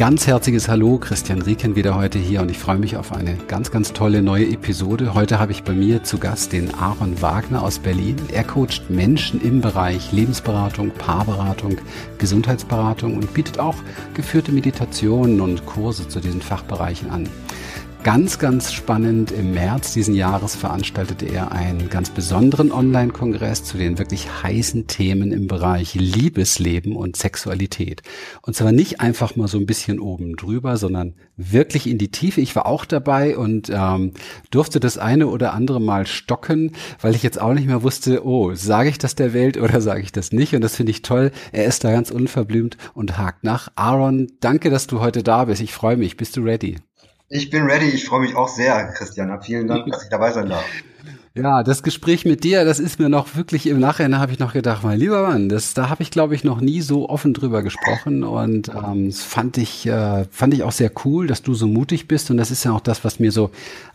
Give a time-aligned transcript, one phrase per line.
[0.00, 3.70] ganz herzliches Hallo, Christian Rieken wieder heute hier und ich freue mich auf eine ganz,
[3.70, 5.12] ganz tolle neue Episode.
[5.12, 8.16] Heute habe ich bei mir zu Gast den Aaron Wagner aus Berlin.
[8.32, 11.76] Er coacht Menschen im Bereich Lebensberatung, Paarberatung,
[12.16, 13.76] Gesundheitsberatung und bietet auch
[14.14, 17.28] geführte Meditationen und Kurse zu diesen Fachbereichen an.
[18.02, 19.30] Ganz, ganz spannend.
[19.30, 25.32] Im März diesen Jahres veranstaltete er einen ganz besonderen Online-Kongress zu den wirklich heißen Themen
[25.32, 28.00] im Bereich Liebesleben und Sexualität.
[28.40, 32.40] Und zwar nicht einfach mal so ein bisschen oben drüber, sondern wirklich in die Tiefe.
[32.40, 34.14] Ich war auch dabei und ähm,
[34.50, 38.54] durfte das eine oder andere Mal stocken, weil ich jetzt auch nicht mehr wusste, oh,
[38.54, 40.54] sage ich das der Welt oder sage ich das nicht?
[40.54, 41.32] Und das finde ich toll.
[41.52, 43.68] Er ist da ganz unverblümt und hakt nach.
[43.74, 45.60] Aaron, danke, dass du heute da bist.
[45.60, 46.16] Ich freue mich.
[46.16, 46.78] Bist du ready?
[47.32, 47.86] Ich bin ready.
[47.86, 49.40] Ich freue mich auch sehr, Christian.
[49.40, 50.64] Vielen Dank, dass ich dabei sein darf.
[51.32, 54.52] Ja, das Gespräch mit dir, das ist mir noch wirklich im Nachhinein habe ich noch
[54.52, 57.62] gedacht, mein lieber Mann, das da habe ich glaube ich noch nie so offen drüber
[57.62, 61.68] gesprochen und ähm, das fand ich äh, fand ich auch sehr cool, dass du so
[61.68, 63.52] mutig bist und das ist ja auch das, was mir so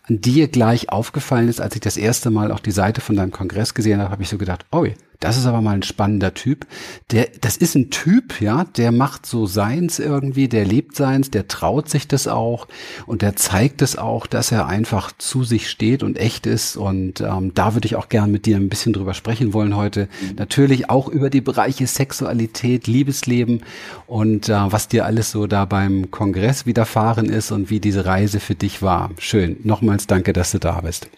[0.07, 3.31] an dir gleich aufgefallen ist, als ich das erste Mal auch die Seite von deinem
[3.31, 4.85] Kongress gesehen habe, habe ich so gedacht, oh,
[5.19, 6.67] das ist aber mal ein spannender Typ.
[7.11, 11.47] Der, das ist ein Typ, ja, der macht so seins irgendwie, der lebt seins, der
[11.47, 12.67] traut sich das auch
[13.05, 16.77] und der zeigt es auch, dass er einfach zu sich steht und echt ist.
[16.77, 20.01] Und ähm, da würde ich auch gern mit dir ein bisschen drüber sprechen wollen heute.
[20.21, 20.35] Mhm.
[20.37, 23.63] Natürlich auch über die Bereiche Sexualität, Liebesleben
[24.07, 28.39] und äh, was dir alles so da beim Kongress widerfahren ist und wie diese Reise
[28.39, 29.11] für dich war.
[29.17, 29.57] Schön.
[29.95, 31.09] Nochmals danke, dass du da bist.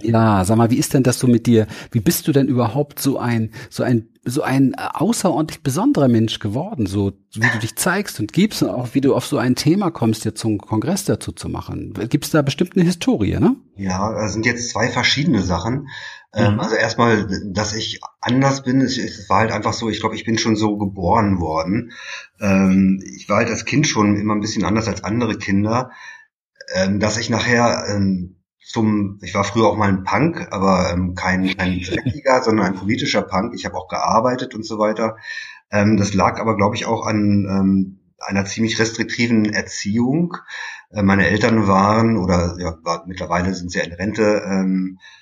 [0.00, 1.66] Ja, sag mal, wie ist denn das so mit dir?
[1.90, 6.86] Wie bist du denn überhaupt so ein, so ein, so ein außerordentlich besonderer Mensch geworden?
[6.86, 9.90] So, wie du dich zeigst und gibst und auch wie du auf so ein Thema
[9.90, 11.92] kommst, jetzt zum Kongress dazu zu machen.
[12.08, 13.56] Gibt es da bestimmt eine Historie, ne?
[13.76, 15.88] Ja, das sind jetzt zwei verschiedene Sachen.
[16.34, 16.60] Ähm, mhm.
[16.60, 20.24] Also erstmal, dass ich anders bin, es, es war halt einfach so, ich glaube, ich
[20.24, 21.92] bin schon so geboren worden.
[22.40, 25.90] Ähm, ich war halt als Kind schon immer ein bisschen anders als andere Kinder,
[26.74, 27.84] ähm, dass ich nachher,
[28.64, 32.74] zum, ich war früher auch mal ein Punk, aber ähm, kein, kein dreckiger, sondern ein
[32.74, 33.54] politischer Punk.
[33.54, 35.16] Ich habe auch gearbeitet und so weiter.
[35.70, 40.36] Ähm, das lag aber, glaube ich, auch an ähm, einer ziemlich restriktiven Erziehung.
[40.90, 45.21] Äh, meine Eltern waren oder ja, war, mittlerweile sind sie in Rente, ähm, äh,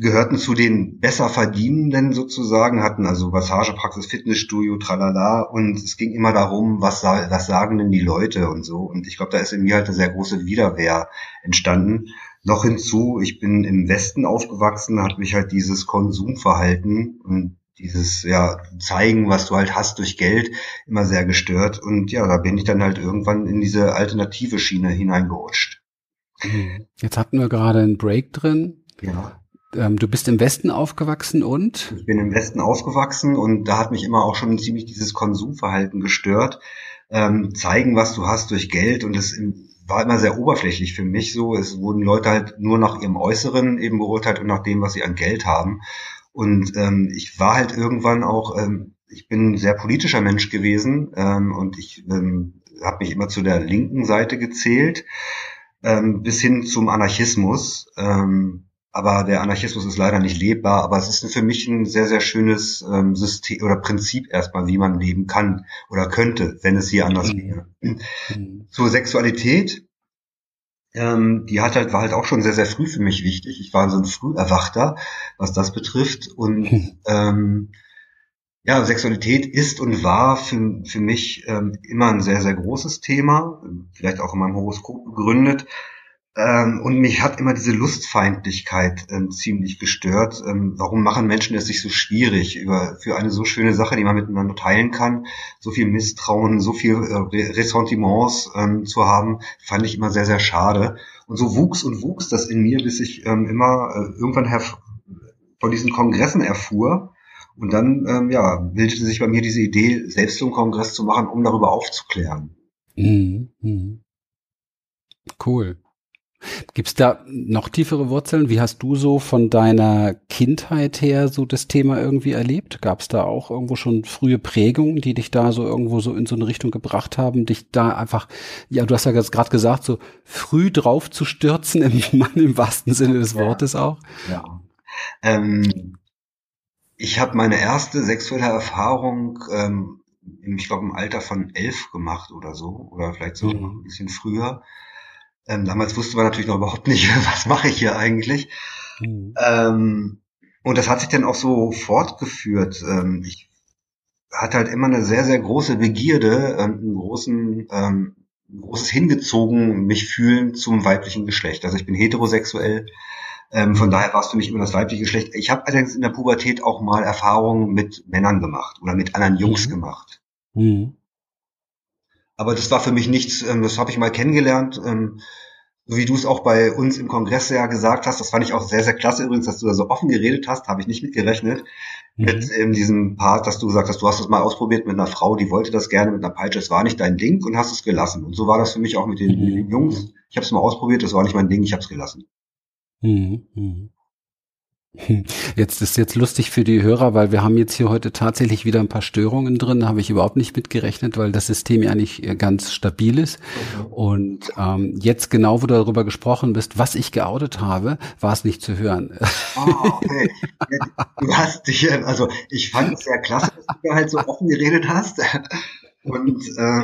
[0.00, 6.32] gehörten zu den besser verdienenden sozusagen, hatten also Massagepraxis, Fitnessstudio, tralala und es ging immer
[6.32, 9.62] darum, was, was sagen denn die Leute und so und ich glaube, da ist in
[9.62, 11.08] mir halt eine sehr große Widerwehr
[11.42, 12.06] entstanden
[12.46, 18.58] noch hinzu, ich bin im Westen aufgewachsen, hat mich halt dieses Konsumverhalten und dieses ja
[18.78, 20.50] zeigen, was du halt hast durch Geld,
[20.86, 21.82] immer sehr gestört.
[21.82, 25.82] Und ja, da bin ich dann halt irgendwann in diese alternative Schiene hineingerutscht.
[27.00, 28.84] Jetzt hatten wir gerade einen Break drin.
[29.02, 29.40] Ja.
[29.76, 31.94] Ähm, du bist im Westen aufgewachsen und?
[31.96, 36.00] Ich bin im Westen aufgewachsen und da hat mich immer auch schon ziemlich dieses Konsumverhalten
[36.00, 36.60] gestört.
[37.08, 39.34] Ähm, zeigen, was du hast durch Geld und das
[39.86, 41.54] war immer sehr oberflächlich für mich so.
[41.54, 45.04] Es wurden Leute halt nur nach ihrem Äußeren eben beurteilt und nach dem, was sie
[45.04, 45.80] an Geld haben.
[46.32, 51.12] Und ähm, ich war halt irgendwann auch, ähm, ich bin ein sehr politischer Mensch gewesen
[51.16, 55.04] ähm, und ich ähm, habe mich immer zu der linken Seite gezählt,
[55.82, 57.86] ähm, bis hin zum Anarchismus.
[57.96, 58.66] Ähm,
[58.96, 60.82] aber der Anarchismus ist leider nicht lebbar.
[60.82, 64.78] Aber es ist für mich ein sehr, sehr schönes ähm, System oder Prinzip erstmal, wie
[64.78, 67.66] man leben kann oder könnte, wenn es hier anders wäre.
[67.82, 68.66] Mhm.
[68.70, 69.86] Zur Sexualität,
[70.94, 73.60] ähm, die hat halt, war halt auch schon sehr, sehr früh für mich wichtig.
[73.60, 74.96] Ich war so ein Früherwachter,
[75.36, 76.28] was das betrifft.
[76.34, 77.72] Und ähm,
[78.64, 83.62] ja, Sexualität ist und war für, für mich ähm, immer ein sehr, sehr großes Thema,
[83.92, 85.66] vielleicht auch in meinem Horoskop begründet.
[86.36, 90.42] Ähm, und mich hat immer diese Lustfeindlichkeit ähm, ziemlich gestört.
[90.46, 94.04] Ähm, warum machen Menschen es sich so schwierig, über, für eine so schöne Sache, die
[94.04, 95.26] man miteinander teilen kann,
[95.60, 100.38] so viel Misstrauen, so viel äh, Ressentiments ähm, zu haben, fand ich immer sehr, sehr
[100.38, 100.96] schade.
[101.26, 104.60] Und so wuchs und wuchs das in mir, bis ich ähm, immer äh, irgendwann
[105.58, 107.14] von diesen Kongressen erfuhr.
[107.56, 111.04] Und dann, ähm, ja, bildete sich bei mir diese Idee, selbst so einen Kongress zu
[111.04, 112.54] machen, um darüber aufzuklären.
[112.94, 113.54] Mhm.
[113.62, 114.02] Mhm.
[115.44, 115.78] Cool.
[116.74, 118.48] Gibt es da noch tiefere Wurzeln?
[118.48, 122.82] Wie hast du so von deiner Kindheit her so das Thema irgendwie erlebt?
[122.82, 126.26] Gab es da auch irgendwo schon frühe Prägungen, die dich da so irgendwo so in
[126.26, 128.28] so eine Richtung gebracht haben, dich da einfach,
[128.68, 133.18] ja, du hast ja gerade gesagt, so früh drauf zu stürzen, im, im wahrsten Sinne
[133.18, 133.98] des Wortes auch?
[134.30, 134.60] Ja.
[135.22, 135.96] Ähm,
[136.96, 140.00] ich habe meine erste sexuelle Erfahrung, ähm,
[140.42, 143.80] ich glaube, im Alter von elf gemacht oder so, oder vielleicht so mhm.
[143.80, 144.62] ein bisschen früher.
[145.48, 148.48] Ähm, damals wusste man natürlich noch überhaupt nicht, was mache ich hier eigentlich.
[149.00, 149.34] Mhm.
[149.38, 150.20] Ähm,
[150.62, 152.82] und das hat sich dann auch so fortgeführt.
[152.82, 153.50] Ähm, ich
[154.32, 158.16] hatte halt immer eine sehr, sehr große Begierde, ähm, einen großen, ähm,
[158.48, 161.64] ein großes Hingezogen, mich fühlen zum weiblichen Geschlecht.
[161.64, 162.86] Also ich bin heterosexuell.
[163.52, 165.34] Ähm, von daher war es für mich immer das weibliche Geschlecht.
[165.34, 169.36] Ich habe allerdings in der Pubertät auch mal Erfahrungen mit Männern gemacht oder mit anderen
[169.36, 169.70] Jungs mhm.
[169.70, 170.20] gemacht.
[170.54, 170.96] Mhm.
[172.36, 174.80] Aber das war für mich nichts, ähm, das habe ich mal kennengelernt.
[174.84, 175.20] Ähm,
[175.88, 178.52] so wie du es auch bei uns im Kongress ja gesagt hast, das fand ich
[178.52, 181.02] auch sehr, sehr klasse übrigens, dass du da so offen geredet hast, habe ich nicht
[181.02, 181.64] mitgerechnet.
[182.16, 182.24] Mhm.
[182.24, 185.06] Mit eben diesem Part, dass du gesagt hast, du hast das mal ausprobiert mit einer
[185.06, 187.72] Frau, die wollte das gerne mit einer Peitsche, es war nicht dein Ding und hast
[187.72, 188.24] es gelassen.
[188.24, 189.70] Und so war das für mich auch mit den, mhm.
[189.70, 190.12] Jungs.
[190.28, 192.24] Ich habe es mal ausprobiert, das war nicht mein Ding, ich habe es gelassen.
[193.00, 193.90] Mhm.
[195.08, 195.24] Mhm.
[195.56, 198.80] Jetzt ist jetzt lustig für die Hörer, weil wir haben jetzt hier heute tatsächlich wieder
[198.80, 199.88] ein paar Störungen drin.
[199.88, 203.38] Habe ich überhaupt nicht mitgerechnet, weil das System ja nicht äh, ganz stabil ist.
[203.78, 203.88] Okay.
[203.90, 208.44] Und ähm, jetzt genau, wo du darüber gesprochen bist, was ich geoutet habe, war es
[208.44, 209.18] nicht zu hören.
[209.56, 210.30] Ah, okay.
[211.20, 214.88] du hast dich, also ich fand es sehr klasse, dass du halt so offen geredet
[214.88, 215.20] hast.
[216.04, 216.82] Und äh,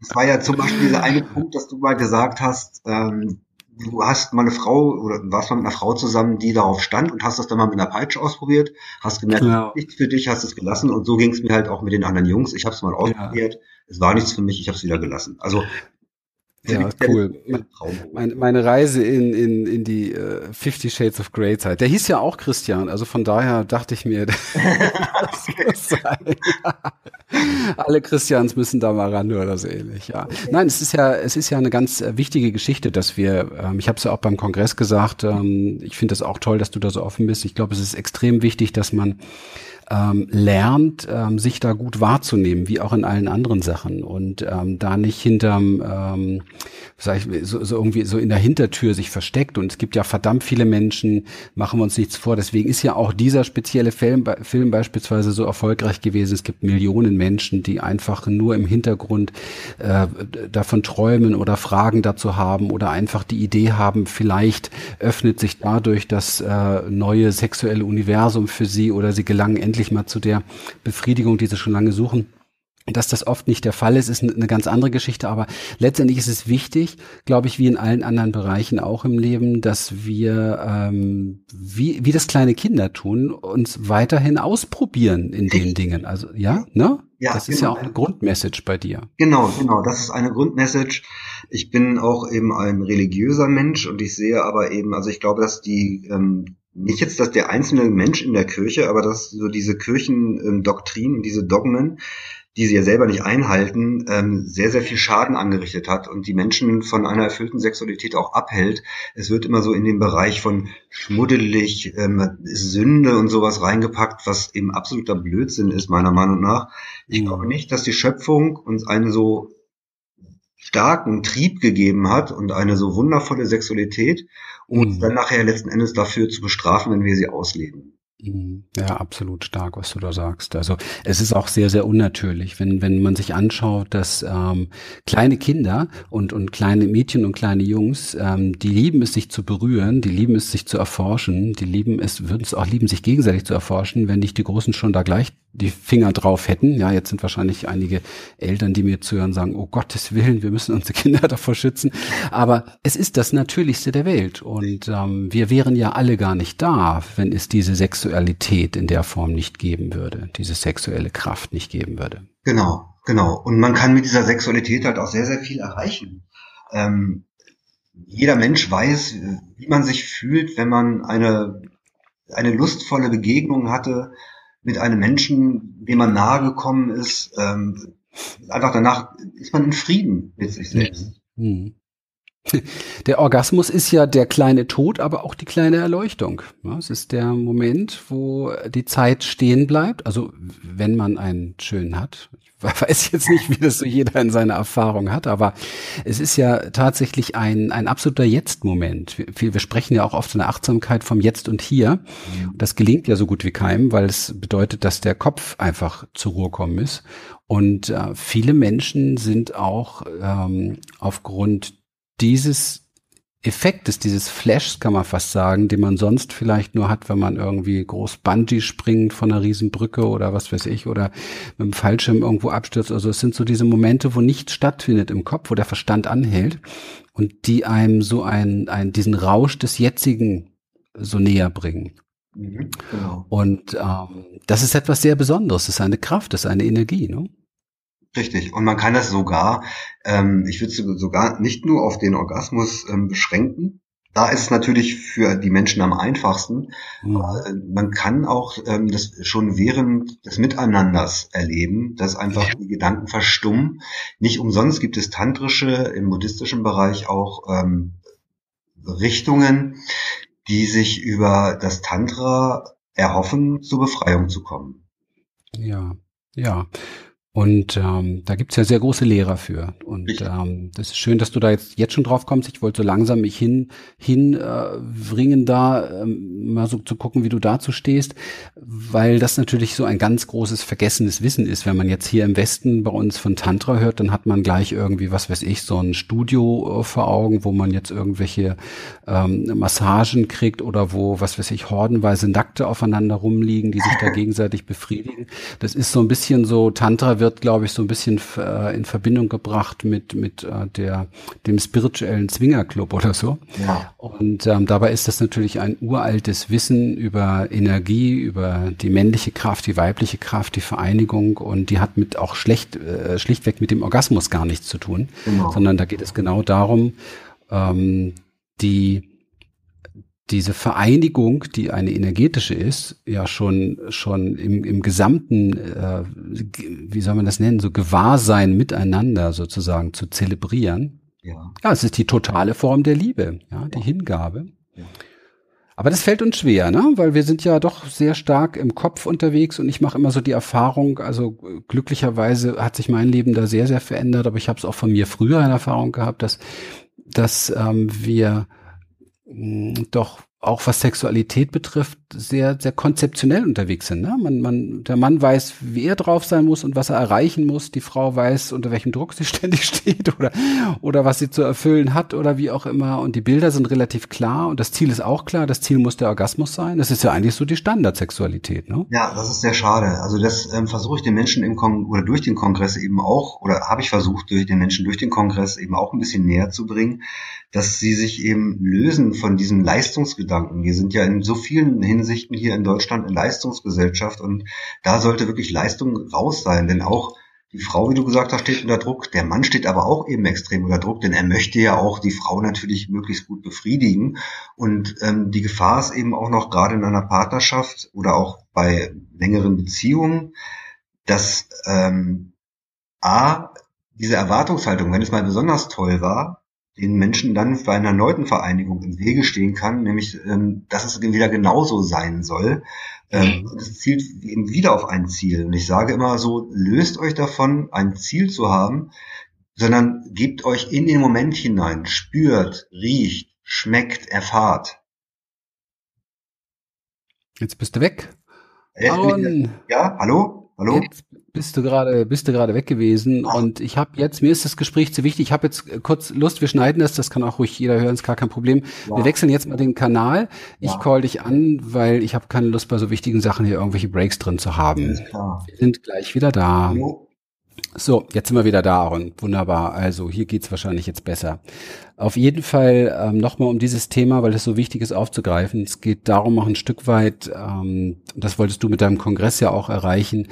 [0.00, 3.40] es war ja zum Beispiel dieser eine Punkt, dass du mal gesagt hast, ähm,
[3.84, 7.10] du hast mal eine Frau oder warst mal mit einer Frau zusammen, die darauf stand
[7.12, 9.72] und hast das dann mal mit einer Peitsche ausprobiert, hast gemerkt, ja.
[9.74, 12.04] nichts für dich, hast es gelassen und so ging es mir halt auch mit den
[12.04, 12.52] anderen Jungs.
[12.52, 13.60] Ich habe es mal ausprobiert, ja.
[13.88, 15.36] es war nichts für mich, ich habe es wieder gelassen.
[15.40, 15.62] Also
[16.66, 17.32] ja, cool.
[18.12, 21.80] Meine, meine Reise in, in, in die uh, Fifty Shades of Grey Zeit.
[21.80, 26.36] Der hieß ja auch Christian, also von daher dachte ich mir, das muss sein.
[27.78, 30.08] Alle Christians müssen da mal ran oder so ähnlich.
[30.08, 30.28] Ja.
[30.50, 33.78] Nein, es ist ja, es ist ja eine ganz äh, wichtige Geschichte, dass wir, ähm,
[33.78, 36.70] ich habe es ja auch beim Kongress gesagt, ähm, ich finde das auch toll, dass
[36.70, 37.46] du da so offen bist.
[37.46, 39.18] Ich glaube, es ist extrem wichtig, dass man
[39.90, 44.78] ähm, lernt, ähm, sich da gut wahrzunehmen, wie auch in allen anderen Sachen und ähm,
[44.78, 46.42] da nicht hinterm, ähm,
[46.96, 49.58] sag ich, so, so irgendwie so in der Hintertür sich versteckt.
[49.58, 52.36] Und es gibt ja verdammt viele Menschen, machen wir uns nichts vor.
[52.36, 56.34] Deswegen ist ja auch dieser spezielle Film, Film beispielsweise so erfolgreich gewesen.
[56.34, 59.32] Es gibt Millionen Menschen, die einfach nur im Hintergrund
[59.78, 60.06] äh,
[60.52, 64.70] davon träumen oder Fragen dazu haben oder einfach die Idee haben, vielleicht
[65.00, 69.92] öffnet sich dadurch das äh, neue sexuelle Universum für sie oder sie gelangen endlich endlich
[69.92, 70.42] mal zu der
[70.84, 72.26] Befriedigung, die sie schon lange suchen.
[72.86, 75.46] Dass das oft nicht der Fall ist, ist eine ganz andere Geschichte, aber
[75.78, 80.04] letztendlich ist es wichtig, glaube ich, wie in allen anderen Bereichen auch im Leben, dass
[80.04, 86.04] wir, ähm, wie, wie das kleine Kinder tun, uns weiterhin ausprobieren in den Dingen.
[86.04, 86.98] Also ja, ne?
[87.18, 87.74] Ja, das ist genau.
[87.74, 89.02] ja auch eine Grundmessage bei dir.
[89.18, 91.02] Genau, genau, das ist eine Grundmessage.
[91.50, 95.42] Ich bin auch eben ein religiöser Mensch und ich sehe aber eben, also ich glaube,
[95.42, 99.48] dass die ähm, nicht jetzt, dass der einzelne Mensch in der Kirche, aber dass so
[99.48, 101.98] diese Kirchendoktrinen, diese Dogmen,
[102.56, 106.34] die sie ja selber nicht einhalten, ähm, sehr, sehr viel Schaden angerichtet hat und die
[106.34, 108.82] Menschen von einer erfüllten Sexualität auch abhält.
[109.14, 114.52] Es wird immer so in den Bereich von schmuddelig, ähm, Sünde und sowas reingepackt, was
[114.54, 116.72] eben absoluter Blödsinn ist, meiner Meinung nach.
[117.06, 117.26] Ich mhm.
[117.26, 119.52] glaube nicht, dass die Schöpfung uns eine so
[120.70, 124.28] starken Trieb gegeben hat und eine so wundervolle Sexualität,
[124.68, 125.00] um uns mhm.
[125.00, 127.98] dann nachher letzten Endes dafür zu bestrafen, wenn wir sie ausleben.
[128.22, 128.64] Mhm.
[128.76, 130.54] Ja, absolut stark, was du da sagst.
[130.54, 134.68] Also es ist auch sehr, sehr unnatürlich, wenn, wenn man sich anschaut, dass ähm,
[135.06, 139.42] kleine Kinder und, und kleine Mädchen und kleine Jungs, ähm, die lieben es, sich zu
[139.42, 143.02] berühren, die lieben es, sich zu erforschen, die lieben es, würden es auch lieben, sich
[143.02, 146.74] gegenseitig zu erforschen, wenn nicht die Großen schon da gleich die Finger drauf hätten.
[146.74, 148.00] Ja, jetzt sind wahrscheinlich einige
[148.38, 151.90] Eltern, die mir zuhören, sagen, oh Gottes Willen, wir müssen unsere Kinder davor schützen.
[152.30, 154.42] Aber es ist das Natürlichste der Welt.
[154.42, 159.02] Und ähm, wir wären ja alle gar nicht da, wenn es diese Sexualität in der
[159.02, 162.26] Form nicht geben würde, diese sexuelle Kraft nicht geben würde.
[162.44, 163.40] Genau, genau.
[163.44, 166.28] Und man kann mit dieser Sexualität halt auch sehr, sehr viel erreichen.
[166.72, 167.24] Ähm,
[168.06, 169.14] jeder Mensch weiß,
[169.56, 171.60] wie man sich fühlt, wenn man eine,
[172.32, 174.12] eine lustvolle Begegnung hatte,
[174.62, 177.94] mit einem Menschen, dem man nahe gekommen ist, ähm,
[178.48, 181.20] einfach danach ist man in Frieden mit sich selbst.
[181.36, 181.74] Mhm.
[183.06, 186.42] Der Orgasmus ist ja der kleine Tod, aber auch die kleine Erleuchtung.
[186.78, 190.06] es ist der Moment, wo die Zeit stehen bleibt.
[190.06, 190.32] Also
[190.62, 192.30] wenn man einen schönen hat.
[192.62, 195.54] Ich weiß jetzt nicht, wie das so jeder in seiner Erfahrung hat, aber
[196.04, 199.16] es ist ja tatsächlich ein, ein absoluter Jetzt-Moment.
[199.16, 202.00] Wir, wir sprechen ja auch oft in der Achtsamkeit vom Jetzt und Hier.
[202.54, 206.32] Das gelingt ja so gut wie keinem, weil es bedeutet, dass der Kopf einfach zur
[206.32, 207.02] Ruhe kommen ist.
[207.46, 211.79] Und äh, viele Menschen sind auch ähm, aufgrund
[212.20, 212.86] dieses
[213.42, 217.36] Effektes, dieses Flashs kann man fast sagen, den man sonst vielleicht nur hat, wenn man
[217.36, 221.10] irgendwie groß Bungee springt von einer Riesenbrücke oder was weiß ich oder
[221.56, 222.92] mit dem Fallschirm irgendwo abstürzt.
[222.92, 226.58] Also es sind so diese Momente, wo nichts stattfindet im Kopf, wo der Verstand anhält
[227.14, 230.50] und die einem so ein, ein diesen Rausch des jetzigen
[230.94, 231.92] so näher bringen.
[232.34, 233.24] Mhm, genau.
[233.30, 235.64] Und ähm, das ist etwas sehr Besonderes.
[235.64, 237.08] Das ist eine Kraft, das ist eine Energie.
[237.08, 237.24] Ne?
[238.16, 238.52] Richtig.
[238.52, 239.64] Und man kann das sogar,
[240.04, 243.80] ähm, ich würde sogar nicht nur auf den Orgasmus ähm, beschränken.
[244.12, 246.72] Da ist es natürlich für die Menschen am einfachsten.
[247.02, 247.16] Mhm.
[247.16, 253.06] Äh, man kann auch ähm, das schon während des Miteinanders erleben, dass einfach die Gedanken
[253.06, 253.82] verstummen.
[254.18, 257.94] Nicht umsonst gibt es tantrische, im buddhistischen Bereich auch ähm,
[258.84, 259.76] Richtungen,
[260.48, 262.64] die sich über das Tantra
[262.94, 264.84] erhoffen, zur Befreiung zu kommen.
[265.56, 265.94] Ja,
[266.34, 266.66] ja.
[267.32, 269.74] Und ähm, da gibt's ja sehr große Lehrer für.
[269.84, 272.48] Und ähm, das ist schön, dass du da jetzt, jetzt schon drauf kommst.
[272.48, 273.68] Ich wollte so langsam mich hin,
[273.98, 274.78] hin äh,
[275.10, 278.16] bringen, da ähm, mal so zu gucken, wie du dazu stehst,
[278.56, 281.66] weil das natürlich so ein ganz großes vergessenes Wissen ist.
[281.66, 284.72] Wenn man jetzt hier im Westen bei uns von Tantra hört, dann hat man gleich
[284.72, 288.56] irgendwie, was weiß ich, so ein Studio äh, vor Augen, wo man jetzt irgendwelche
[289.06, 294.10] ähm, Massagen kriegt oder wo, was weiß ich, hordenweise Nackte aufeinander rumliegen, die sich da
[294.10, 295.26] gegenseitig befriedigen.
[295.60, 298.84] Das ist so ein bisschen so Tantra wird, glaube ich, so ein bisschen äh, in
[298.84, 301.06] Verbindung gebracht mit, mit äh, der,
[301.46, 303.38] dem spirituellen Zwingerclub oder so.
[303.64, 303.94] Ja.
[303.98, 309.66] Und ähm, dabei ist das natürlich ein uraltes Wissen über Energie, über die männliche Kraft,
[309.66, 313.82] die weibliche Kraft, die Vereinigung und die hat mit auch schlecht, äh, schlichtweg mit dem
[313.82, 315.52] Orgasmus gar nichts zu tun, genau.
[315.52, 316.94] sondern da geht es genau darum,
[317.50, 318.14] ähm,
[318.60, 319.09] die
[320.30, 327.14] diese Vereinigung, die eine energetische ist, ja schon schon im, im gesamten, äh, wie soll
[327.14, 331.00] man das nennen, so Gewahrsein miteinander sozusagen zu zelebrieren.
[331.22, 331.52] Ja.
[331.62, 334.46] ja, es ist die totale Form der Liebe, ja, die Hingabe.
[334.74, 334.84] Ja.
[335.76, 336.92] Aber das fällt uns schwer, ne?
[336.96, 340.20] Weil wir sind ja doch sehr stark im Kopf unterwegs und ich mache immer so
[340.20, 344.58] die Erfahrung, also glücklicherweise hat sich mein Leben da sehr, sehr verändert, aber ich habe
[344.58, 346.38] es auch von mir früher in Erfahrung gehabt, dass,
[347.06, 348.46] dass ähm, wir
[349.30, 354.02] doch auch was Sexualität betrifft, sehr, sehr konzeptionell unterwegs sind.
[354.02, 354.16] Ne?
[354.20, 357.70] Man, man, der Mann weiß, wie er drauf sein muss und was er erreichen muss.
[357.70, 360.32] Die Frau weiß, unter welchem Druck sie ständig steht oder,
[360.80, 363.00] oder was sie zu erfüllen hat oder wie auch immer.
[363.00, 365.46] Und die Bilder sind relativ klar und das Ziel ist auch klar.
[365.46, 366.78] Das Ziel muss der Orgasmus sein.
[366.78, 368.68] Das ist ja eigentlich so die Standardsexualität.
[368.68, 368.86] Ne?
[368.90, 370.00] Ja, das ist sehr schade.
[370.02, 373.40] Also das ähm, versuche ich den Menschen im Kon oder durch den Kongress eben auch,
[373.40, 376.50] oder habe ich versucht, durch den Menschen durch den Kongress eben auch ein bisschen näher
[376.50, 377.02] zu bringen
[377.52, 380.62] dass sie sich eben lösen von diesem Leistungsgedanken.
[380.62, 384.44] Wir sind ja in so vielen Hinsichten hier in Deutschland eine Leistungsgesellschaft und
[384.82, 387.16] da sollte wirklich Leistung raus sein, denn auch
[387.52, 389.10] die Frau, wie du gesagt hast, steht unter Druck.
[389.10, 392.12] Der Mann steht aber auch eben extrem unter Druck, denn er möchte ja auch die
[392.12, 394.18] Frau natürlich möglichst gut befriedigen.
[394.54, 398.94] Und ähm, die Gefahr ist eben auch noch gerade in einer Partnerschaft oder auch bei
[399.16, 400.34] längeren Beziehungen,
[401.06, 402.34] dass ähm,
[403.00, 403.50] a
[403.94, 406.39] diese Erwartungshaltung, wenn es mal besonders toll war,
[406.78, 411.00] den Menschen dann bei einer erneuten Vereinigung im Wege stehen kann, nämlich ähm, dass es
[411.00, 412.62] wieder genauso sein soll.
[413.10, 413.58] Ähm, mhm.
[413.58, 415.44] Es zielt eben wieder auf ein Ziel.
[415.46, 418.90] Und ich sage immer so, löst euch davon, ein Ziel zu haben,
[419.56, 424.80] sondern gebt euch in den Moment hinein, spürt, riecht, schmeckt, erfahrt.
[427.38, 428.08] Jetzt bist du weg.
[429.68, 430.39] ja, hallo?
[430.60, 430.78] Hallo?
[430.82, 433.34] Jetzt bist du gerade bist du gerade weg gewesen Ach.
[433.34, 435.28] und ich habe jetzt mir ist das Gespräch zu wichtig.
[435.28, 437.94] Ich habe jetzt äh, kurz Lust, wir schneiden das, das kann auch ruhig jeder hören,
[437.94, 438.64] ist gar kein Problem.
[438.90, 438.98] Ja.
[438.98, 440.28] Wir wechseln jetzt mal den Kanal.
[440.60, 440.78] Ich ja.
[440.78, 444.18] call dich an, weil ich habe keine Lust bei so wichtigen Sachen hier irgendwelche Breaks
[444.18, 444.98] drin zu haben.
[445.46, 446.68] Wir sind gleich wieder da.
[446.68, 447.09] Hallo.
[447.76, 449.74] So, jetzt sind wir wieder da und wunderbar.
[449.74, 451.40] Also hier geht's wahrscheinlich jetzt besser.
[451.96, 455.62] Auf jeden Fall ähm, nochmal um dieses Thema, weil es so wichtig ist aufzugreifen.
[455.62, 459.50] Es geht darum, auch ein Stück weit, ähm, das wolltest du mit deinem Kongress ja
[459.50, 460.28] auch erreichen,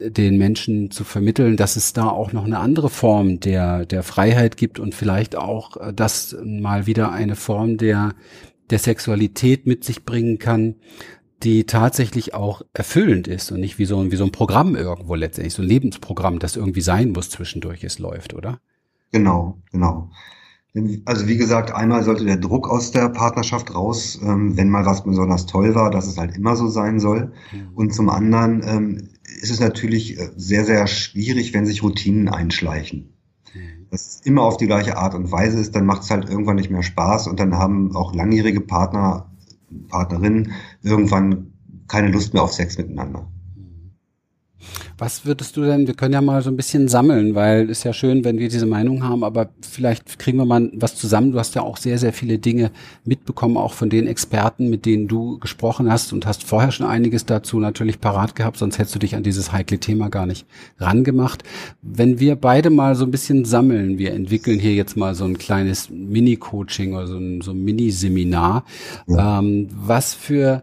[0.00, 4.56] den Menschen zu vermitteln, dass es da auch noch eine andere Form der, der Freiheit
[4.56, 8.14] gibt und vielleicht auch, äh, dass mal wieder eine Form der,
[8.70, 10.76] der Sexualität mit sich bringen kann,
[11.42, 15.14] die tatsächlich auch erfüllend ist und nicht wie so, ein wie so ein Programm irgendwo
[15.14, 18.60] letztendlich, so ein Lebensprogramm, das irgendwie sein muss zwischendurch es läuft, oder?
[19.12, 20.10] Genau, genau.
[21.04, 25.02] Also wie gesagt, einmal sollte der Druck aus der Partnerschaft raus, ähm, wenn mal was
[25.02, 27.32] besonders toll war, dass es halt immer so sein soll.
[27.52, 27.74] Mhm.
[27.74, 29.08] Und zum anderen ähm,
[29.40, 33.14] ist es natürlich äh, sehr, sehr schwierig, wenn sich Routinen einschleichen.
[33.52, 33.88] Mhm.
[33.90, 36.56] Dass es immer auf die gleiche Art und Weise ist, dann macht es halt irgendwann
[36.56, 39.29] nicht mehr Spaß und dann haben auch langjährige Partner,
[39.88, 41.52] Partnerinnen irgendwann
[41.88, 43.28] keine Lust mehr auf Sex miteinander.
[45.00, 47.94] Was würdest du denn, wir können ja mal so ein bisschen sammeln, weil ist ja
[47.94, 51.32] schön, wenn wir diese Meinung haben, aber vielleicht kriegen wir mal was zusammen.
[51.32, 52.70] Du hast ja auch sehr, sehr viele Dinge
[53.06, 57.24] mitbekommen, auch von den Experten, mit denen du gesprochen hast und hast vorher schon einiges
[57.24, 60.44] dazu natürlich parat gehabt, sonst hättest du dich an dieses heikle Thema gar nicht
[60.78, 61.44] rangemacht.
[61.80, 65.38] Wenn wir beide mal so ein bisschen sammeln, wir entwickeln hier jetzt mal so ein
[65.38, 68.66] kleines Mini-Coaching oder so ein, so ein Mini-Seminar,
[69.06, 69.38] ja.
[69.38, 70.62] ähm, was für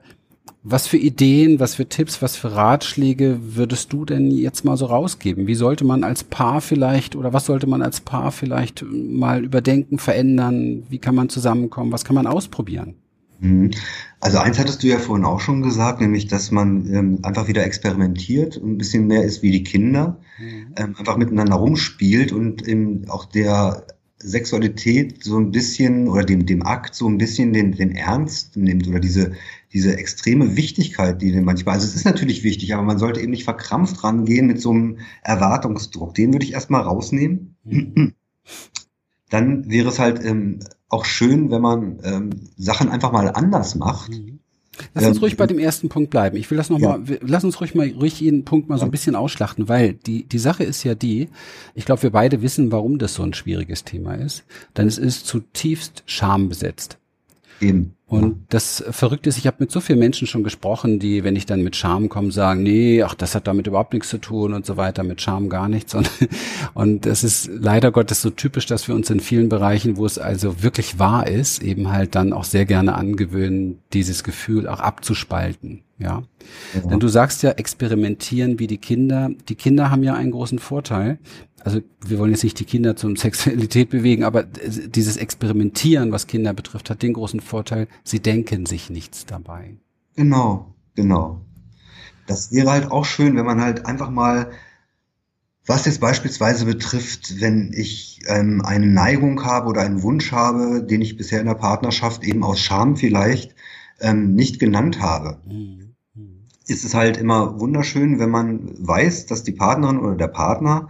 [0.69, 4.87] Was für Ideen, was für Tipps, was für Ratschläge würdest du denn jetzt mal so
[4.87, 5.47] rausgeben?
[5.47, 9.97] Wie sollte man als Paar vielleicht oder was sollte man als Paar vielleicht mal überdenken,
[9.97, 10.83] verändern?
[10.89, 11.93] Wie kann man zusammenkommen?
[11.93, 12.95] Was kann man ausprobieren?
[13.39, 13.71] Mhm.
[14.19, 17.63] Also eins hattest du ja vorhin auch schon gesagt, nämlich, dass man ähm, einfach wieder
[17.63, 20.73] experimentiert und ein bisschen mehr ist wie die Kinder, mhm.
[20.75, 23.85] ähm, einfach miteinander rumspielt und eben auch der
[24.19, 28.87] Sexualität so ein bisschen oder dem, dem Akt so ein bisschen den, den Ernst nimmt
[28.87, 29.33] oder diese,
[29.77, 33.29] diese extreme Wichtigkeit, die denn manchmal, also es ist natürlich wichtig, aber man sollte eben
[33.29, 36.15] nicht verkrampft rangehen mit so einem Erwartungsdruck.
[36.15, 37.55] Den würde ich erstmal rausnehmen.
[37.63, 38.13] Mhm.
[39.29, 44.09] Dann wäre es halt ähm, auch schön, wenn man ähm, Sachen einfach mal anders macht.
[44.09, 44.39] Mhm.
[44.95, 46.37] Lass uns ähm, ruhig bei dem ersten Punkt bleiben.
[46.37, 47.17] Ich will das nochmal, ja.
[47.21, 50.39] lass uns ruhig mal ruhig jeden Punkt mal so ein bisschen ausschlachten, weil die, die
[50.39, 51.29] Sache ist ja die,
[51.75, 54.43] ich glaube, wir beide wissen, warum das so ein schwieriges Thema ist.
[54.75, 56.97] Denn es ist zutiefst schambesetzt.
[57.59, 57.93] Eben.
[58.05, 61.45] Und das Verrückte ist, ich habe mit so vielen Menschen schon gesprochen, die, wenn ich
[61.45, 64.65] dann mit Scham komme, sagen, nee, ach, das hat damit überhaupt nichts zu tun und
[64.65, 65.93] so weiter, mit Scham gar nichts.
[65.93, 66.09] Und,
[66.73, 70.17] und es ist leider Gottes so typisch, dass wir uns in vielen Bereichen, wo es
[70.17, 75.83] also wirklich wahr ist, eben halt dann auch sehr gerne angewöhnen, dieses Gefühl auch abzuspalten.
[75.99, 76.23] Ja.
[76.73, 76.81] ja.
[76.89, 79.31] Denn du sagst ja, experimentieren wie die Kinder.
[79.49, 81.19] Die Kinder haben ja einen großen Vorteil
[81.67, 86.53] also wir wollen jetzt nicht die Kinder zum Sexualität bewegen, aber dieses Experimentieren, was Kinder
[86.53, 89.75] betrifft, hat den großen Vorteil, sie denken sich nichts dabei.
[90.15, 91.41] Genau, genau.
[92.25, 94.51] Das wäre halt auch schön, wenn man halt einfach mal,
[95.65, 101.01] was jetzt beispielsweise betrifft, wenn ich ähm, eine Neigung habe oder einen Wunsch habe, den
[101.01, 103.55] ich bisher in der Partnerschaft eben aus Scham vielleicht
[103.99, 105.41] ähm, nicht genannt habe.
[105.45, 105.86] Mhm.
[106.67, 110.89] Ist es halt immer wunderschön, wenn man weiß, dass die Partnerin oder der Partner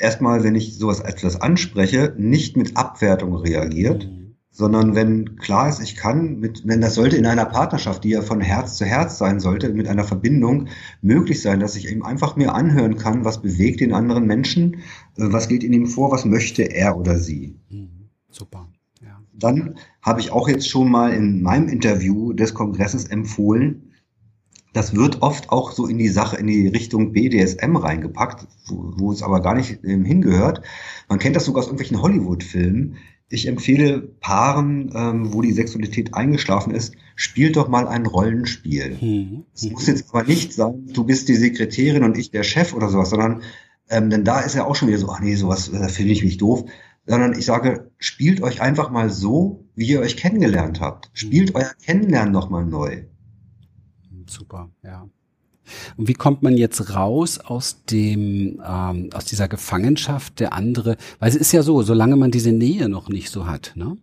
[0.00, 4.34] erstmal, wenn ich sowas etwas anspreche, nicht mit Abwertung reagiert, mhm.
[4.50, 8.22] sondern wenn klar ist, ich kann mit, wenn das sollte in einer Partnerschaft, die ja
[8.22, 10.68] von Herz zu Herz sein sollte, mit einer Verbindung
[11.02, 14.74] möglich sein, dass ich eben einfach mir anhören kann, was bewegt den anderen Menschen,
[15.16, 17.56] äh, was geht in ihm vor, was möchte er oder sie.
[17.68, 18.08] Mhm.
[18.30, 18.68] Super.
[19.02, 19.20] Ja.
[19.32, 23.89] Dann habe ich auch jetzt schon mal in meinem Interview des Kongresses empfohlen,
[24.72, 29.12] das wird oft auch so in die Sache, in die Richtung BDSM reingepackt, wo, wo
[29.12, 30.62] es aber gar nicht ähm, hingehört.
[31.08, 32.96] Man kennt das sogar aus irgendwelchen Hollywood-Filmen.
[33.28, 38.96] Ich empfehle Paaren, ähm, wo die Sexualität eingeschlafen ist, spielt doch mal ein Rollenspiel.
[39.00, 39.44] Mhm.
[39.54, 42.88] Es muss jetzt aber nicht sein, du bist die Sekretärin und ich der Chef oder
[42.88, 43.42] sowas, sondern
[43.88, 46.24] ähm, denn da ist ja auch schon wieder so, ach nee, sowas äh, finde ich
[46.24, 46.64] mich doof.
[47.06, 51.10] Sondern ich sage, spielt euch einfach mal so, wie ihr euch kennengelernt habt.
[51.12, 51.56] Spielt mhm.
[51.56, 53.04] euer Kennenlernen nochmal neu
[54.30, 55.08] super, ja.
[55.96, 60.96] Und wie kommt man jetzt raus aus dem, ähm, aus dieser Gefangenschaft der andere?
[61.18, 63.96] Weil es ist ja so, solange man diese Nähe noch nicht so hat, ne?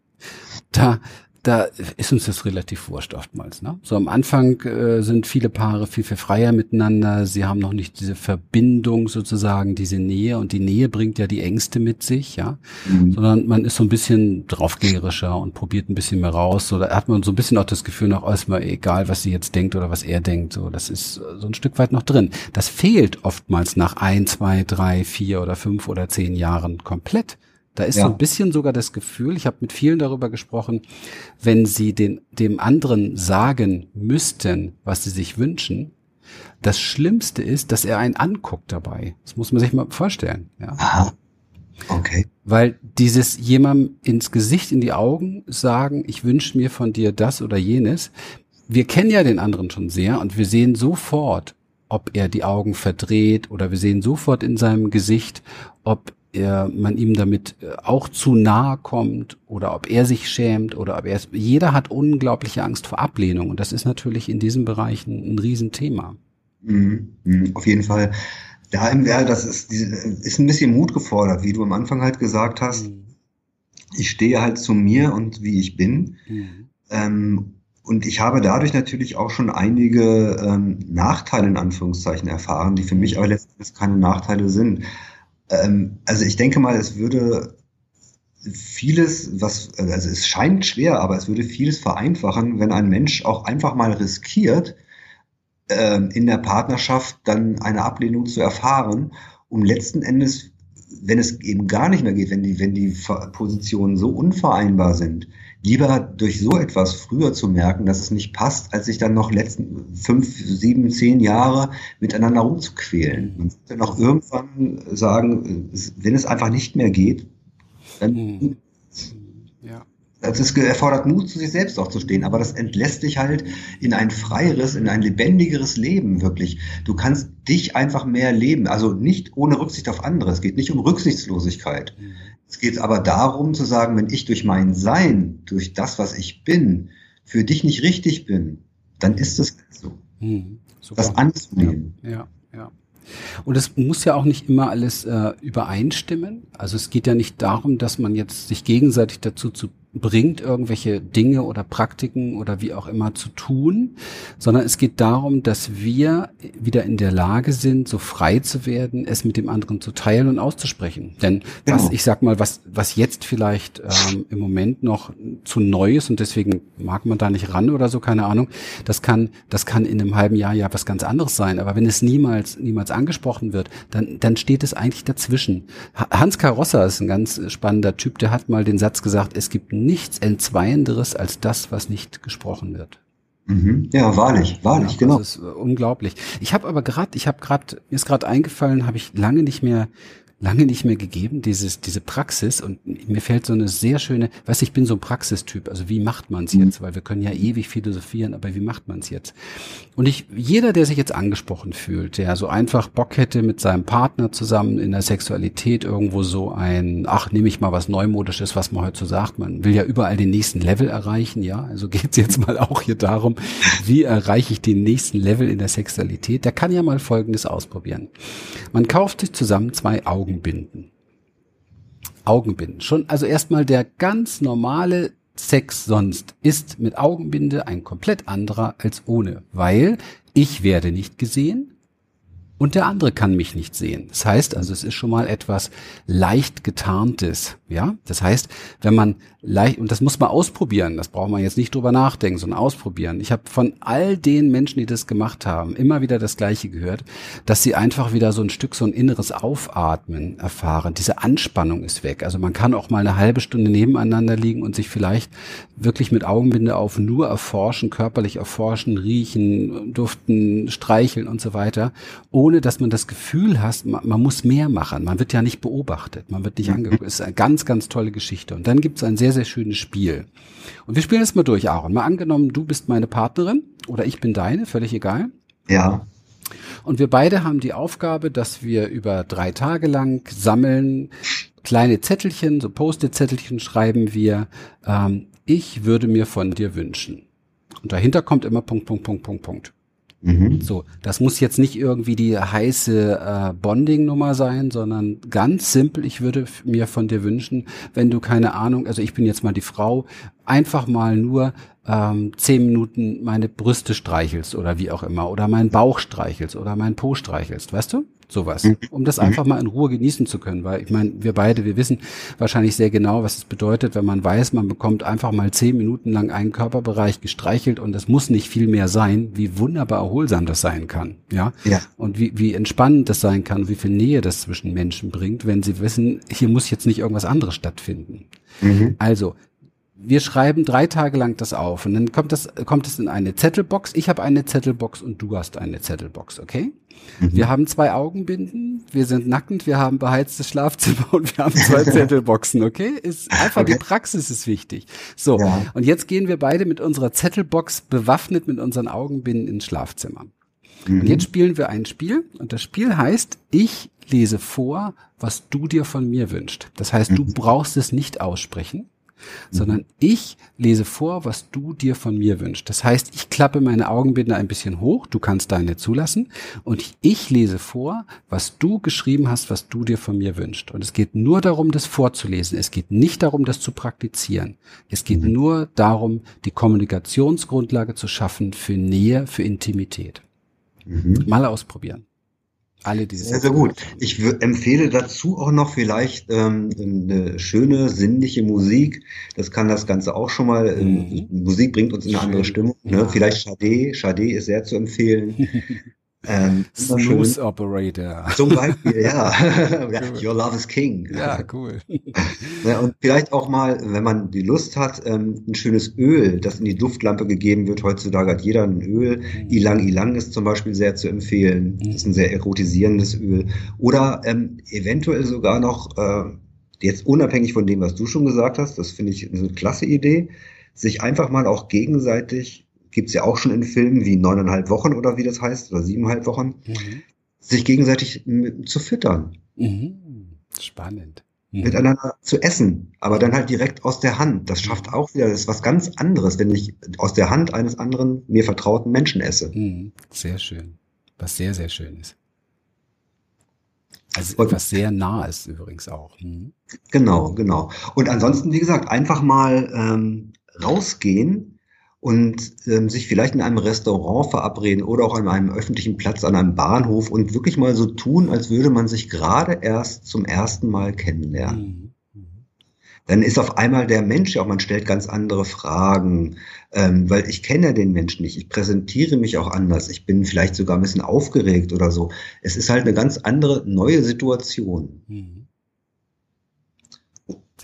[0.71, 0.99] Da,
[1.47, 3.62] da ist uns das relativ wurscht oftmals.
[3.62, 3.79] Ne?
[3.81, 7.25] So am Anfang äh, sind viele Paare viel, viel freier miteinander.
[7.25, 10.38] Sie haben noch nicht diese Verbindung sozusagen, diese Nähe.
[10.39, 12.57] Und die Nähe bringt ja die Ängste mit sich, ja.
[12.86, 13.13] Mhm.
[13.13, 16.73] Sondern man ist so ein bisschen draufgängerischer und probiert ein bisschen mehr raus.
[16.73, 19.23] Oder hat man so ein bisschen auch das Gefühl noch, oh, ist mal egal, was
[19.23, 20.51] sie jetzt denkt oder was er denkt.
[20.51, 22.31] So, das ist so ein Stück weit noch drin.
[22.51, 27.38] Das fehlt oftmals nach ein, zwei, drei, vier oder fünf oder zehn Jahren komplett.
[27.77, 28.07] Da ist ja.
[28.07, 30.81] so ein bisschen sogar das Gefühl, ich habe mit vielen darüber gesprochen,
[31.39, 35.91] wenn sie den, dem anderen sagen müssten, was sie sich wünschen,
[36.63, 39.15] das Schlimmste ist, dass er einen anguckt dabei.
[39.23, 40.49] Das muss man sich mal vorstellen.
[40.59, 40.69] Ja.
[40.69, 41.13] Aha.
[41.87, 42.25] Okay.
[42.43, 47.43] Weil dieses jemandem ins Gesicht, in die Augen sagen, ich wünsche mir von dir das
[47.43, 48.09] oder jenes.
[48.67, 51.53] Wir kennen ja den anderen schon sehr und wir sehen sofort,
[51.89, 55.43] ob er die Augen verdreht oder wir sehen sofort in seinem Gesicht,
[55.83, 60.75] ob er, man ihm damit äh, auch zu nahe kommt oder ob er sich schämt
[60.75, 64.39] oder ob er es, jeder hat unglaubliche Angst vor Ablehnung und das ist natürlich in
[64.39, 66.15] diesem Bereich ein, Riesenthema.
[66.61, 68.11] Mhm, mhm, auf jeden Fall.
[68.71, 72.19] Da im Werk, das ist, ist ein bisschen Mut gefordert, wie du am Anfang halt
[72.19, 72.89] gesagt hast.
[72.89, 73.05] Mhm.
[73.97, 76.17] Ich stehe halt zu mir und wie ich bin.
[76.27, 76.69] Mhm.
[76.89, 82.83] Ähm, und ich habe dadurch natürlich auch schon einige ähm, Nachteile in Anführungszeichen erfahren, die
[82.83, 84.83] für mich aber letztendlich keine Nachteile sind.
[85.49, 87.57] Ähm, also ich denke mal, es würde
[88.53, 93.45] vieles, was, also es scheint schwer, aber es würde vieles vereinfachen, wenn ein Mensch auch
[93.45, 94.75] einfach mal riskiert,
[95.69, 99.13] ähm, in der Partnerschaft dann eine Ablehnung zu erfahren,
[99.49, 100.51] um letzten Endes,
[101.03, 102.95] wenn es eben gar nicht mehr geht, wenn die, wenn die
[103.33, 105.27] Positionen so unvereinbar sind,
[105.63, 109.31] lieber durch so etwas früher zu merken, dass es nicht passt, als sich dann noch
[109.31, 113.33] letzten fünf, sieben, zehn Jahre miteinander rumzuquälen.
[113.38, 117.27] Man sollte noch irgendwann sagen, wenn es einfach nicht mehr geht,
[117.99, 118.49] dann, ja.
[120.27, 123.43] Also es erfordert Mut, zu sich selbst auch zu stehen, aber das entlässt dich halt
[123.79, 126.59] in ein freieres, in ein lebendigeres Leben, wirklich.
[126.83, 130.31] Du kannst dich einfach mehr leben, also nicht ohne Rücksicht auf andere.
[130.31, 131.95] Es geht nicht um Rücksichtslosigkeit.
[132.49, 136.43] Es geht aber darum zu sagen, wenn ich durch mein Sein, durch das, was ich
[136.43, 136.89] bin,
[137.23, 138.59] für dich nicht richtig bin,
[138.99, 139.97] dann ist es so.
[140.19, 140.59] Mhm.
[140.95, 141.95] Das anzunehmen.
[142.01, 142.71] Ja, ja, ja.
[143.45, 146.47] Und es muss ja auch nicht immer alles äh, übereinstimmen.
[146.57, 151.01] Also es geht ja nicht darum, dass man jetzt sich gegenseitig dazu zu bringt, irgendwelche
[151.01, 153.95] Dinge oder Praktiken oder wie auch immer zu tun,
[154.38, 156.29] sondern es geht darum, dass wir
[156.60, 160.27] wieder in der Lage sind, so frei zu werden, es mit dem anderen zu teilen
[160.27, 161.15] und auszusprechen.
[161.21, 161.77] Denn genau.
[161.77, 165.12] was, ich sag mal, was, was jetzt vielleicht ähm, im Moment noch
[165.43, 168.47] zu neu ist und deswegen mag man da nicht ran oder so, keine Ahnung,
[168.86, 171.60] das kann, das kann in einem halben Jahr ja was ganz anderes sein.
[171.60, 175.65] Aber wenn es niemals, niemals angesprochen wird, dann, dann steht es eigentlich dazwischen.
[176.12, 179.73] Hans Carosser ist ein ganz spannender Typ, der hat mal den Satz gesagt, es gibt
[179.88, 183.00] nichts Entzweienderes als das, was nicht gesprochen wird.
[183.47, 183.89] Mhm.
[183.93, 185.17] Ja, wahrlich, wahrlich, ja, genau.
[185.17, 186.15] Das ist unglaublich.
[186.41, 189.63] Ich habe aber gerade, ich habe gerade, mir ist gerade eingefallen, habe ich lange nicht
[189.63, 189.88] mehr
[190.39, 192.62] lange nicht mehr gegeben, dieses, diese Praxis.
[192.62, 195.67] Und mir fällt so eine sehr schöne, weiß ich bin so ein Praxistyp.
[195.67, 196.65] Also wie macht man es mhm.
[196.65, 196.82] jetzt?
[196.82, 199.34] Weil wir können ja ewig philosophieren, aber wie macht man es jetzt?
[199.95, 203.84] Und ich, jeder, der sich jetzt angesprochen fühlt, der so einfach Bock hätte, mit seinem
[203.84, 208.71] Partner zusammen in der Sexualität irgendwo so ein, ach, nehme ich mal was Neumodisches, was
[208.71, 209.39] man heute so sagt.
[209.39, 211.63] Man will ja überall den nächsten Level erreichen, ja.
[211.63, 213.36] Also geht's jetzt mal auch hier darum,
[213.86, 216.45] wie erreiche ich den nächsten Level in der Sexualität?
[216.45, 218.10] Der kann ja mal Folgendes ausprobieren.
[218.71, 220.91] Man kauft sich zusammen zwei Augen Augenbinden.
[222.25, 222.81] Augenbinden.
[222.81, 229.03] Schon, also erstmal der ganz normale Sex sonst ist mit Augenbinde ein komplett anderer als
[229.05, 229.97] ohne, weil
[230.33, 231.77] ich werde nicht gesehen,
[232.59, 234.07] und der andere kann mich nicht sehen.
[234.09, 235.69] Das heißt also, es ist schon mal etwas
[236.07, 237.95] leicht getarntes, ja?
[238.05, 238.49] Das heißt,
[238.81, 239.15] wenn man
[239.47, 243.21] leicht, und das muss man ausprobieren, das braucht man jetzt nicht drüber nachdenken, sondern ausprobieren.
[243.21, 247.05] Ich habe von all den Menschen, die das gemacht haben, immer wieder das Gleiche gehört,
[247.45, 250.93] dass sie einfach wieder so ein Stück so ein inneres Aufatmen erfahren.
[250.95, 252.23] Diese Anspannung ist weg.
[252.23, 255.31] Also man kann auch mal eine halbe Stunde nebeneinander liegen und sich vielleicht
[255.77, 261.93] wirklich mit Augenbinde auf nur erforschen, körperlich erforschen, riechen, duften, streicheln und so weiter,
[262.31, 265.05] ohne dass man das Gefühl hat, man, man muss mehr machen.
[265.05, 266.75] Man wird ja nicht beobachtet, man wird nicht mhm.
[266.75, 267.03] angeguckt.
[267.03, 268.55] Es ist eine ganz, ganz tolle Geschichte.
[268.55, 270.26] Und dann gibt es ein sehr, sehr schönes Spiel.
[270.86, 271.93] Und wir spielen es mal durch, Aaron.
[271.93, 275.30] Mal angenommen, du bist meine Partnerin oder ich bin deine, völlig egal.
[275.69, 276.06] Ja.
[276.84, 281.10] Und wir beide haben die Aufgabe, dass wir über drei Tage lang sammeln,
[281.63, 284.47] kleine Zettelchen, so Post-it-Zettelchen schreiben wir,
[284.86, 287.23] ähm, ich würde mir von dir wünschen.
[287.84, 289.73] Und dahinter kommt immer Punkt, Punkt, Punkt, Punkt, Punkt.
[290.21, 290.62] Mhm.
[290.62, 296.06] So, das muss jetzt nicht irgendwie die heiße äh, Bonding-Nummer sein, sondern ganz simpel.
[296.06, 299.53] Ich würde mir von dir wünschen, wenn du keine Ahnung, also ich bin jetzt mal
[299.53, 300.06] die Frau,
[300.47, 301.53] einfach mal nur
[301.88, 306.75] ähm, zehn Minuten meine Brüste streichelst oder wie auch immer oder meinen Bauch streichelst oder
[306.75, 308.05] meinen Po streichelst, weißt du?
[308.29, 308.65] Sowas.
[308.65, 308.77] Mhm.
[308.91, 309.49] Um das einfach mhm.
[309.49, 311.99] mal in Ruhe genießen zu können, weil ich meine, wir beide, wir wissen
[312.38, 316.12] wahrscheinlich sehr genau, was es bedeutet, wenn man weiß, man bekommt einfach mal zehn Minuten
[316.12, 320.60] lang einen Körperbereich gestreichelt und es muss nicht viel mehr sein, wie wunderbar erholsam das
[320.60, 321.53] sein kann, ja?
[321.63, 321.79] ja.
[321.95, 325.63] Und wie, wie entspannend das sein kann, wie viel Nähe das zwischen Menschen bringt, wenn
[325.63, 328.25] sie wissen, hier muss jetzt nicht irgendwas anderes stattfinden.
[328.60, 328.95] Mhm.
[328.99, 329.36] Also,
[329.99, 333.36] wir schreiben drei Tage lang das auf und dann kommt das kommt es in eine
[333.36, 333.91] Zettelbox.
[333.95, 336.71] Ich habe eine Zettelbox und du hast eine Zettelbox, okay?
[337.19, 337.36] Mhm.
[337.36, 341.83] Wir haben zwei Augenbinden, wir sind nackend, wir haben beheiztes Schlafzimmer und wir haben zwei
[341.91, 342.91] Zettelboxen, okay?
[343.01, 343.73] Ist einfach okay.
[343.73, 344.86] die Praxis ist wichtig.
[345.15, 345.65] So, ja.
[345.73, 350.25] und jetzt gehen wir beide mit unserer Zettelbox bewaffnet mit unseren Augenbinden ins Schlafzimmer.
[350.88, 351.01] Mhm.
[351.01, 355.67] Und jetzt spielen wir ein Spiel und das Spiel heißt, ich lese vor, was du
[355.67, 356.69] dir von mir wünschst.
[356.75, 357.33] Das heißt, du mhm.
[357.33, 358.89] brauchst es nicht aussprechen
[359.51, 362.69] sondern ich lese vor, was du dir von mir wünschst.
[362.69, 366.30] Das heißt, ich klappe meine Augenbinde ein bisschen hoch, du kannst deine zulassen
[366.63, 370.71] und ich lese vor, was du geschrieben hast, was du dir von mir wünschst.
[370.71, 372.58] Und es geht nur darum, das vorzulesen.
[372.58, 374.58] Es geht nicht darum, das zu praktizieren.
[374.89, 375.32] Es geht mhm.
[375.32, 380.21] nur darum, die Kommunikationsgrundlage zu schaffen für Nähe, für Intimität.
[380.86, 381.25] Mhm.
[381.27, 382.06] Mal ausprobieren.
[382.83, 383.75] Alle diese sehr, sehr gut.
[383.99, 389.03] Ich empfehle dazu auch noch vielleicht ähm, eine schöne sinnliche Musik.
[389.35, 390.67] Das kann das Ganze auch schon mal.
[390.67, 391.43] Ähm, mhm.
[391.43, 392.77] Musik bringt uns in eine andere Stimmung.
[392.83, 392.99] Ne?
[392.99, 393.07] Ja.
[393.07, 393.93] Vielleicht Chade.
[393.93, 395.49] Chade ist sehr zu empfehlen.
[396.27, 398.25] Ähm, Smooth Operator.
[398.35, 399.31] Zum Beispiel, ja.
[400.23, 401.07] Your love is king.
[401.13, 401.79] Ja, cool.
[402.65, 406.59] ja, und vielleicht auch mal, wenn man die Lust hat, ähm, ein schönes Öl, das
[406.59, 407.83] in die Duftlampe gegeben wird.
[407.83, 409.17] Heutzutage hat jeder ein Öl.
[409.17, 409.49] Mhm.
[409.49, 411.77] Ilang Ilang ist zum Beispiel sehr zu empfehlen.
[411.79, 411.85] Mhm.
[411.85, 413.47] Das ist ein sehr erotisierendes Öl.
[413.77, 416.31] Oder ähm, eventuell sogar noch äh,
[416.81, 420.29] jetzt unabhängig von dem, was du schon gesagt hast, das finde ich eine klasse Idee,
[420.73, 425.17] sich einfach mal auch gegenseitig, gibt's ja auch schon in Filmen wie neuneinhalb Wochen oder
[425.17, 427.02] wie das heißt, oder siebeneinhalb Wochen, mhm.
[427.39, 428.26] sich gegenseitig
[428.65, 429.38] zu füttern.
[429.56, 430.38] Mhm.
[430.60, 431.23] Spannend.
[431.52, 431.62] Mhm.
[431.63, 434.50] Miteinander zu essen, aber dann halt direkt aus der Hand.
[434.50, 437.80] Das schafft auch wieder, das ist was ganz anderes, wenn ich aus der Hand eines
[437.80, 439.52] anderen mir vertrauten Menschen esse.
[439.54, 439.93] Mhm.
[440.10, 440.78] Sehr schön.
[441.17, 442.15] Was sehr, sehr schön ist.
[444.15, 446.19] Also und, etwas sehr nah ist übrigens auch.
[446.19, 446.54] Mhm.
[446.91, 447.71] Genau, genau.
[447.95, 451.56] Und ansonsten, wie gesagt, einfach mal ähm, rausgehen
[451.99, 456.36] und ähm, sich vielleicht in einem Restaurant verabreden oder auch an einem öffentlichen Platz, an
[456.36, 460.69] einem Bahnhof und wirklich mal so tun, als würde man sich gerade erst zum ersten
[460.69, 461.65] Mal kennenlernen.
[461.65, 461.88] Mhm
[463.07, 466.38] dann ist auf einmal der Mensch ja auch, man stellt ganz andere Fragen,
[466.73, 470.55] ähm, weil ich kenne den Menschen nicht, ich präsentiere mich auch anders, ich bin vielleicht
[470.55, 472.12] sogar ein bisschen aufgeregt oder so.
[472.41, 475.01] Es ist halt eine ganz andere, neue Situation.
[475.07, 475.46] Mhm.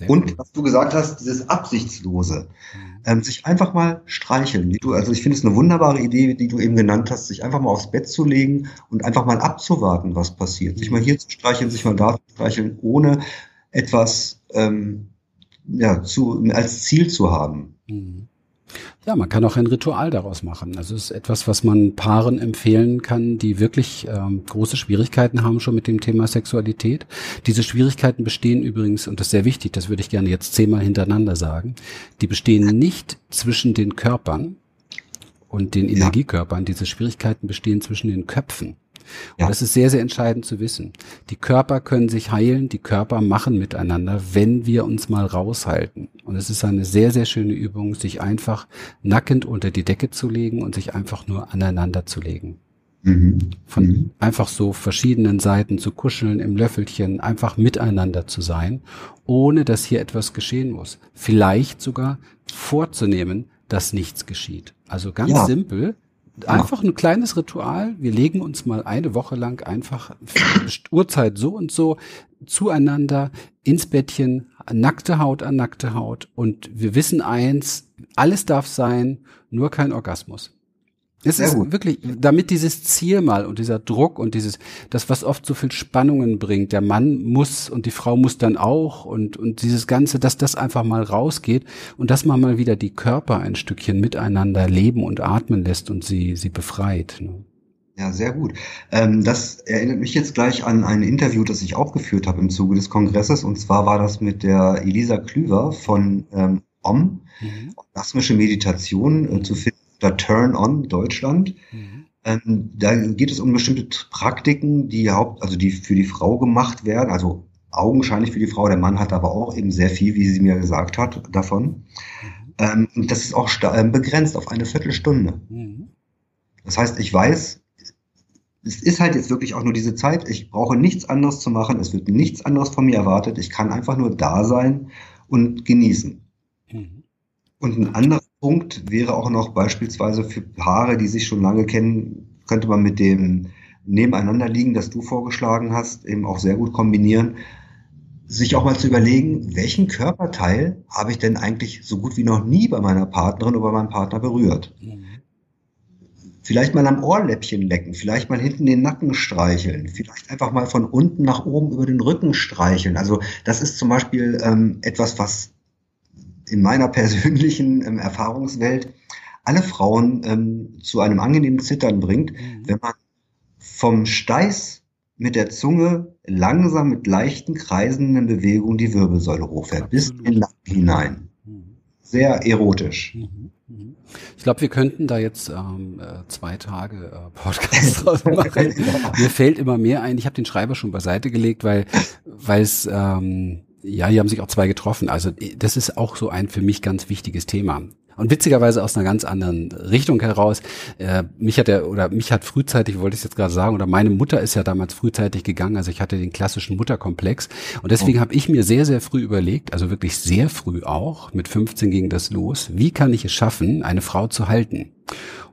[0.08, 3.02] Und was du gesagt hast, dieses Absichtslose, mhm.
[3.06, 4.70] ähm, sich einfach mal streicheln.
[4.70, 7.44] Wie du, also ich finde es eine wunderbare Idee, die du eben genannt hast, sich
[7.44, 10.80] einfach mal aufs Bett zu legen und einfach mal abzuwarten, was passiert.
[10.80, 13.20] Sich mal hier zu streicheln, sich mal da zu streicheln, ohne
[13.72, 15.10] etwas ähm,
[15.68, 17.76] ja, zu, als Ziel zu haben.
[17.88, 18.28] Mhm.
[19.06, 20.78] Ja, man kann auch ein Ritual daraus machen.
[20.78, 25.60] Also es ist etwas, was man Paaren empfehlen kann, die wirklich ähm, große Schwierigkeiten haben
[25.60, 27.06] schon mit dem Thema Sexualität.
[27.46, 30.82] Diese Schwierigkeiten bestehen übrigens, und das ist sehr wichtig, das würde ich gerne jetzt zehnmal
[30.82, 31.76] hintereinander sagen,
[32.22, 34.56] die bestehen nicht zwischen den Körpern
[35.50, 36.64] und den Energiekörpern.
[36.64, 38.78] Diese Schwierigkeiten bestehen zwischen den Köpfen.
[39.38, 39.48] Und ja.
[39.48, 40.94] das ist sehr, sehr entscheidend zu wissen.
[41.30, 46.10] Die Körper können sich heilen, die Körper machen miteinander, wenn wir uns mal raushalten.
[46.24, 48.68] Und es ist eine sehr, sehr schöne Übung, sich einfach
[49.02, 52.60] nackend unter die Decke zu legen und sich einfach nur aneinander zu legen.
[53.04, 53.52] Mhm.
[53.66, 54.12] Von mhm.
[54.20, 58.82] einfach so verschiedenen Seiten zu kuscheln im Löffelchen, einfach miteinander zu sein,
[59.26, 61.00] ohne dass hier etwas geschehen muss.
[61.14, 62.18] Vielleicht sogar
[62.52, 64.74] vorzunehmen, dass nichts geschieht.
[64.88, 65.46] Also ganz ja.
[65.46, 65.96] simpel,
[66.48, 67.96] Einfach ein kleines Ritual.
[68.00, 70.16] Wir legen uns mal eine Woche lang einfach
[70.92, 71.98] Uhrzeit so und so
[72.46, 73.32] zueinander
[73.64, 76.30] ins Bettchen, nackte Haut an nackte Haut.
[76.36, 79.20] Und wir wissen eins, alles darf sein,
[79.52, 80.52] nur kein Orgasmus.
[81.26, 81.72] Es Sehr ist gut.
[81.72, 84.60] wirklich, damit dieses Ziel mal und dieser Druck und dieses,
[84.90, 88.58] das, was oft so viel Spannungen bringt, der Mann muss und die Frau muss dann
[88.58, 91.64] auch und, und dieses Ganze, dass das einfach mal rausgeht
[91.98, 96.04] und dass man mal wieder die Körper ein Stückchen miteinander leben und atmen lässt und
[96.04, 97.18] sie, sie befreit.
[97.22, 97.46] Ne?
[97.98, 98.54] Ja, sehr gut.
[98.92, 102.50] Ähm, das erinnert mich jetzt gleich an ein Interview, das ich auch geführt habe im
[102.50, 103.44] Zuge des Kongresses.
[103.44, 107.74] Und zwar war das mit der Elisa Klüver von ähm, OM, mhm.
[107.76, 111.56] Orgasmische Meditation äh, zu finden oder Turn On Deutschland.
[111.72, 112.06] Mhm.
[112.26, 116.86] Ähm, da geht es um bestimmte Praktiken, die haupt, also die für die Frau gemacht
[116.86, 118.68] werden, also augenscheinlich für die Frau.
[118.68, 121.64] Der Mann hat aber auch eben sehr viel, wie sie mir gesagt hat, davon.
[121.64, 121.84] Mhm.
[122.60, 125.42] Ähm, und das ist auch ähm, begrenzt auf eine Viertelstunde.
[125.50, 125.90] Mhm.
[126.64, 127.62] Das heißt, ich weiß,
[128.66, 130.30] es ist halt jetzt wirklich auch nur diese Zeit.
[130.30, 131.80] Ich brauche nichts anderes zu machen.
[131.80, 133.38] Es wird nichts anderes von mir erwartet.
[133.38, 134.92] Ich kann einfach nur da sein
[135.28, 136.22] und genießen.
[136.72, 137.04] Mhm.
[137.60, 142.28] Und ein anderer Punkt wäre auch noch beispielsweise für Paare, die sich schon lange kennen,
[142.46, 143.46] könnte man mit dem
[143.86, 147.38] Nebeneinanderliegen, das du vorgeschlagen hast, eben auch sehr gut kombinieren,
[148.26, 152.44] sich auch mal zu überlegen, welchen Körperteil habe ich denn eigentlich so gut wie noch
[152.44, 154.76] nie bei meiner Partnerin oder bei meinem Partner berührt.
[156.42, 160.84] Vielleicht mal am Ohrläppchen lecken, vielleicht mal hinten den Nacken streicheln, vielleicht einfach mal von
[160.84, 162.98] unten nach oben über den Rücken streicheln.
[162.98, 165.53] Also das ist zum Beispiel ähm, etwas, was
[166.54, 168.94] in meiner persönlichen ähm, Erfahrungswelt
[169.44, 172.64] alle Frauen ähm, zu einem angenehmen Zittern bringt, mhm.
[172.66, 172.94] wenn man
[173.58, 174.84] vom Steiß
[175.18, 180.56] mit der Zunge langsam mit leichten kreisenden Bewegungen die Wirbelsäule hochfährt, bis in den Nacken
[180.66, 181.30] hinein.
[181.46, 181.78] Mhm.
[182.02, 183.16] Sehr erotisch.
[183.16, 183.52] Mhm.
[183.68, 183.96] mhm.
[184.38, 188.74] Ich glaube, wir könnten da jetzt ähm, äh, zwei Tage äh, Podcast draus machen.
[189.18, 190.18] Mir fällt immer mehr ein.
[190.18, 191.86] Ich habe den Schreiber schon beiseite gelegt, weil
[192.26, 195.10] weil es ähm, ja, hier haben sich auch zwei getroffen.
[195.10, 197.84] Also das ist auch so ein für mich ganz wichtiges Thema.
[198.16, 200.62] Und witzigerweise aus einer ganz anderen Richtung heraus.
[201.00, 204.12] Äh, mich hat er oder mich hat frühzeitig, wollte ich jetzt gerade sagen, oder meine
[204.12, 205.78] Mutter ist ja damals frühzeitig gegangen.
[205.78, 207.50] Also ich hatte den klassischen Mutterkomplex
[207.82, 208.22] und deswegen oh.
[208.22, 211.34] habe ich mir sehr sehr früh überlegt, also wirklich sehr früh auch.
[211.34, 212.70] Mit 15 ging das los.
[212.74, 214.92] Wie kann ich es schaffen, eine Frau zu halten?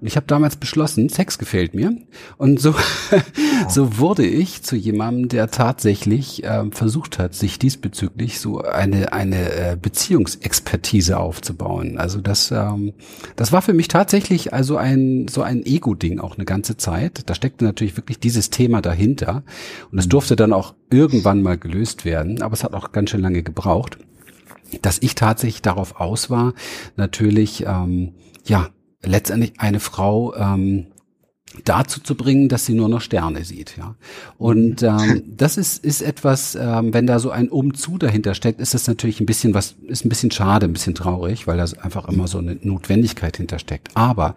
[0.00, 1.94] Und ich habe damals beschlossen, Sex gefällt mir.
[2.38, 2.74] Und so,
[3.68, 9.52] so wurde ich zu jemandem, der tatsächlich ähm, versucht hat, sich diesbezüglich so eine, eine
[9.52, 11.98] äh, Beziehungsexpertise aufzubauen.
[11.98, 12.94] Also das, ähm,
[13.36, 17.28] das war für mich tatsächlich also ein, so ein Ego-Ding auch eine ganze Zeit.
[17.28, 19.42] Da steckte natürlich wirklich dieses Thema dahinter.
[19.92, 22.40] Und es durfte dann auch irgendwann mal gelöst werden.
[22.40, 23.98] Aber es hat auch ganz schön lange gebraucht
[24.82, 26.54] dass ich tatsächlich darauf aus war,
[26.96, 28.12] natürlich ähm,
[28.46, 28.68] ja
[29.04, 30.86] letztendlich eine Frau ähm,
[31.64, 33.96] dazu zu bringen, dass sie nur noch Sterne sieht, ja.
[34.38, 38.74] Und ähm, das ist ist etwas, ähm, wenn da so ein Umzu dahinter steckt, ist
[38.74, 42.08] das natürlich ein bisschen was, ist ein bisschen schade, ein bisschen traurig, weil da einfach
[42.08, 43.88] immer so eine Notwendigkeit hintersteckt.
[43.94, 44.36] Aber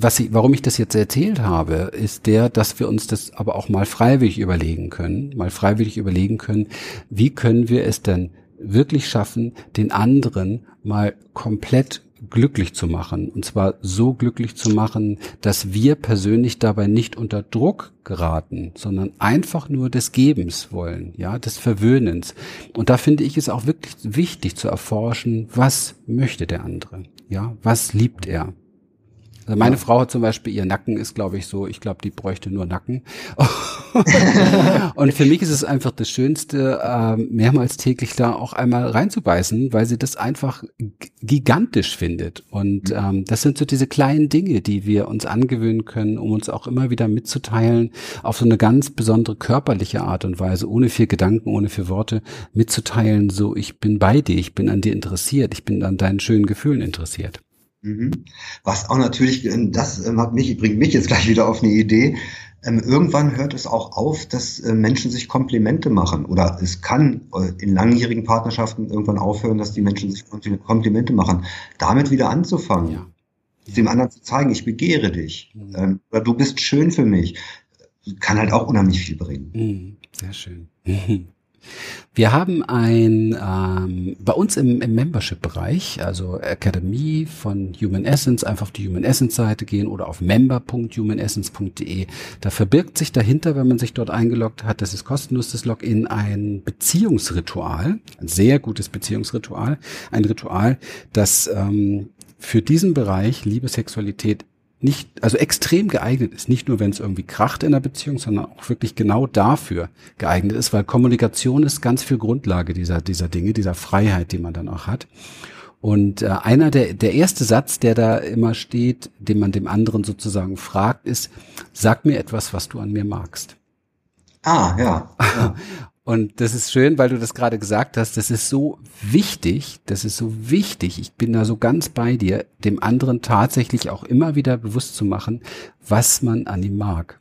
[0.00, 3.56] was ich, warum ich das jetzt erzählt habe, ist der, dass wir uns das aber
[3.56, 6.68] auch mal freiwillig überlegen können, mal freiwillig überlegen können,
[7.10, 13.28] wie können wir es denn wirklich schaffen, den anderen mal komplett glücklich zu machen.
[13.28, 19.12] Und zwar so glücklich zu machen, dass wir persönlich dabei nicht unter Druck geraten, sondern
[19.18, 22.34] einfach nur des Gebens wollen, ja, des Verwöhnens.
[22.74, 27.04] Und da finde ich es auch wirklich wichtig zu erforschen, was möchte der andere?
[27.28, 28.52] Ja, was liebt er?
[29.48, 29.80] Also meine ja.
[29.80, 32.66] Frau hat zum Beispiel, ihr Nacken ist, glaube ich, so, ich glaube, die bräuchte nur
[32.66, 33.02] Nacken.
[34.94, 39.72] und für mich ist es einfach das Schönste, äh, mehrmals täglich da auch einmal reinzubeißen,
[39.72, 40.64] weil sie das einfach
[41.22, 42.44] gigantisch findet.
[42.50, 42.96] Und mhm.
[42.96, 46.66] ähm, das sind so diese kleinen Dinge, die wir uns angewöhnen können, um uns auch
[46.66, 51.48] immer wieder mitzuteilen, auf so eine ganz besondere körperliche Art und Weise, ohne viel Gedanken,
[51.48, 52.20] ohne viel Worte,
[52.52, 56.20] mitzuteilen, so ich bin bei dir, ich bin an dir interessiert, ich bin an deinen
[56.20, 57.40] schönen Gefühlen interessiert.
[57.88, 58.10] Mhm.
[58.64, 61.72] Was auch natürlich, äh, das ähm, hat mich, bringt mich jetzt gleich wieder auf eine
[61.72, 62.16] Idee.
[62.64, 66.24] Ähm, irgendwann hört es auch auf, dass äh, Menschen sich Komplimente machen.
[66.24, 71.44] Oder es kann äh, in langjährigen Partnerschaften irgendwann aufhören, dass die Menschen sich Komplimente machen.
[71.78, 72.92] Damit wieder anzufangen.
[72.92, 73.06] Ja.
[73.76, 75.52] Dem anderen zu zeigen, ich begehre dich.
[75.54, 75.74] Mhm.
[75.76, 77.38] Ähm, oder du bist schön für mich.
[78.20, 79.50] Kann halt auch unheimlich viel bringen.
[79.54, 79.96] Mhm.
[80.12, 80.68] Sehr schön.
[82.14, 88.66] Wir haben ein, ähm, bei uns im, im Membership-Bereich, also Akademie von Human Essence, einfach
[88.66, 92.06] auf die Human Essence-Seite gehen oder auf member.humanessence.de.
[92.40, 96.06] Da verbirgt sich dahinter, wenn man sich dort eingeloggt hat, das ist kostenlos das Login,
[96.06, 99.78] ein Beziehungsritual, ein sehr gutes Beziehungsritual,
[100.10, 100.78] ein Ritual,
[101.12, 104.44] das ähm, für diesen Bereich Liebe, Sexualität
[104.80, 108.46] nicht, also extrem geeignet ist, nicht nur wenn es irgendwie kracht in der Beziehung, sondern
[108.46, 109.88] auch wirklich genau dafür
[110.18, 114.52] geeignet ist, weil Kommunikation ist ganz viel Grundlage dieser, dieser Dinge, dieser Freiheit, die man
[114.52, 115.08] dann auch hat.
[115.80, 120.04] Und äh, einer der, der erste Satz, der da immer steht, den man dem anderen
[120.04, 121.30] sozusagen fragt, ist,
[121.72, 123.56] sag mir etwas, was du an mir magst.
[124.42, 125.10] Ah, ja.
[125.20, 125.54] ja.
[126.08, 128.16] Und das ist schön, weil du das gerade gesagt hast.
[128.16, 129.80] Das ist so wichtig.
[129.84, 130.98] Das ist so wichtig.
[130.98, 135.04] Ich bin da so ganz bei dir, dem anderen tatsächlich auch immer wieder bewusst zu
[135.04, 135.42] machen,
[135.86, 137.20] was man an ihm mag.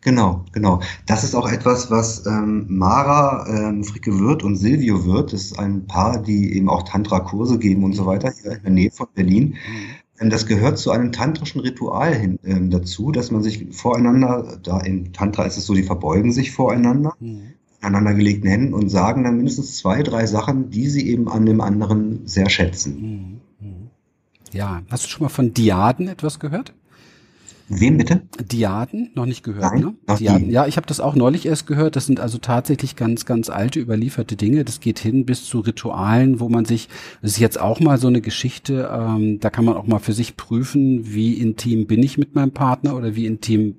[0.00, 0.80] Genau, genau.
[1.04, 5.58] Das ist auch etwas, was ähm, Mara, ähm, Fricke Wirth und Silvio Wirth, das ist
[5.58, 9.08] ein Paar, die eben auch Tantra-Kurse geben und so weiter, hier in der Nähe von
[9.14, 9.48] Berlin.
[9.48, 10.22] Mhm.
[10.22, 14.80] Ähm, das gehört zu einem tantrischen Ritual hin, ähm, dazu, dass man sich voreinander, da
[14.80, 17.12] im Tantra ist es so, die verbeugen sich voreinander.
[17.20, 21.60] Mhm aneinandergelegten Händen und sagen dann mindestens zwei, drei Sachen, die sie eben an dem
[21.60, 23.40] anderen sehr schätzen.
[23.60, 23.66] Mhm.
[23.66, 23.90] Mhm.
[24.52, 26.74] Ja, hast du schon mal von Diaden etwas gehört?
[27.68, 28.22] Wem bitte?
[28.40, 30.16] Diaden, noch nicht gehört, Nein, ne?
[30.18, 30.50] Diaden.
[30.50, 31.96] Ja, ich habe das auch neulich erst gehört.
[31.96, 34.64] Das sind also tatsächlich ganz, ganz alte, überlieferte Dinge.
[34.64, 36.88] Das geht hin bis zu Ritualen, wo man sich,
[37.22, 40.12] das ist jetzt auch mal so eine Geschichte, ähm, da kann man auch mal für
[40.12, 43.76] sich prüfen, wie intim bin ich mit meinem Partner oder wie intim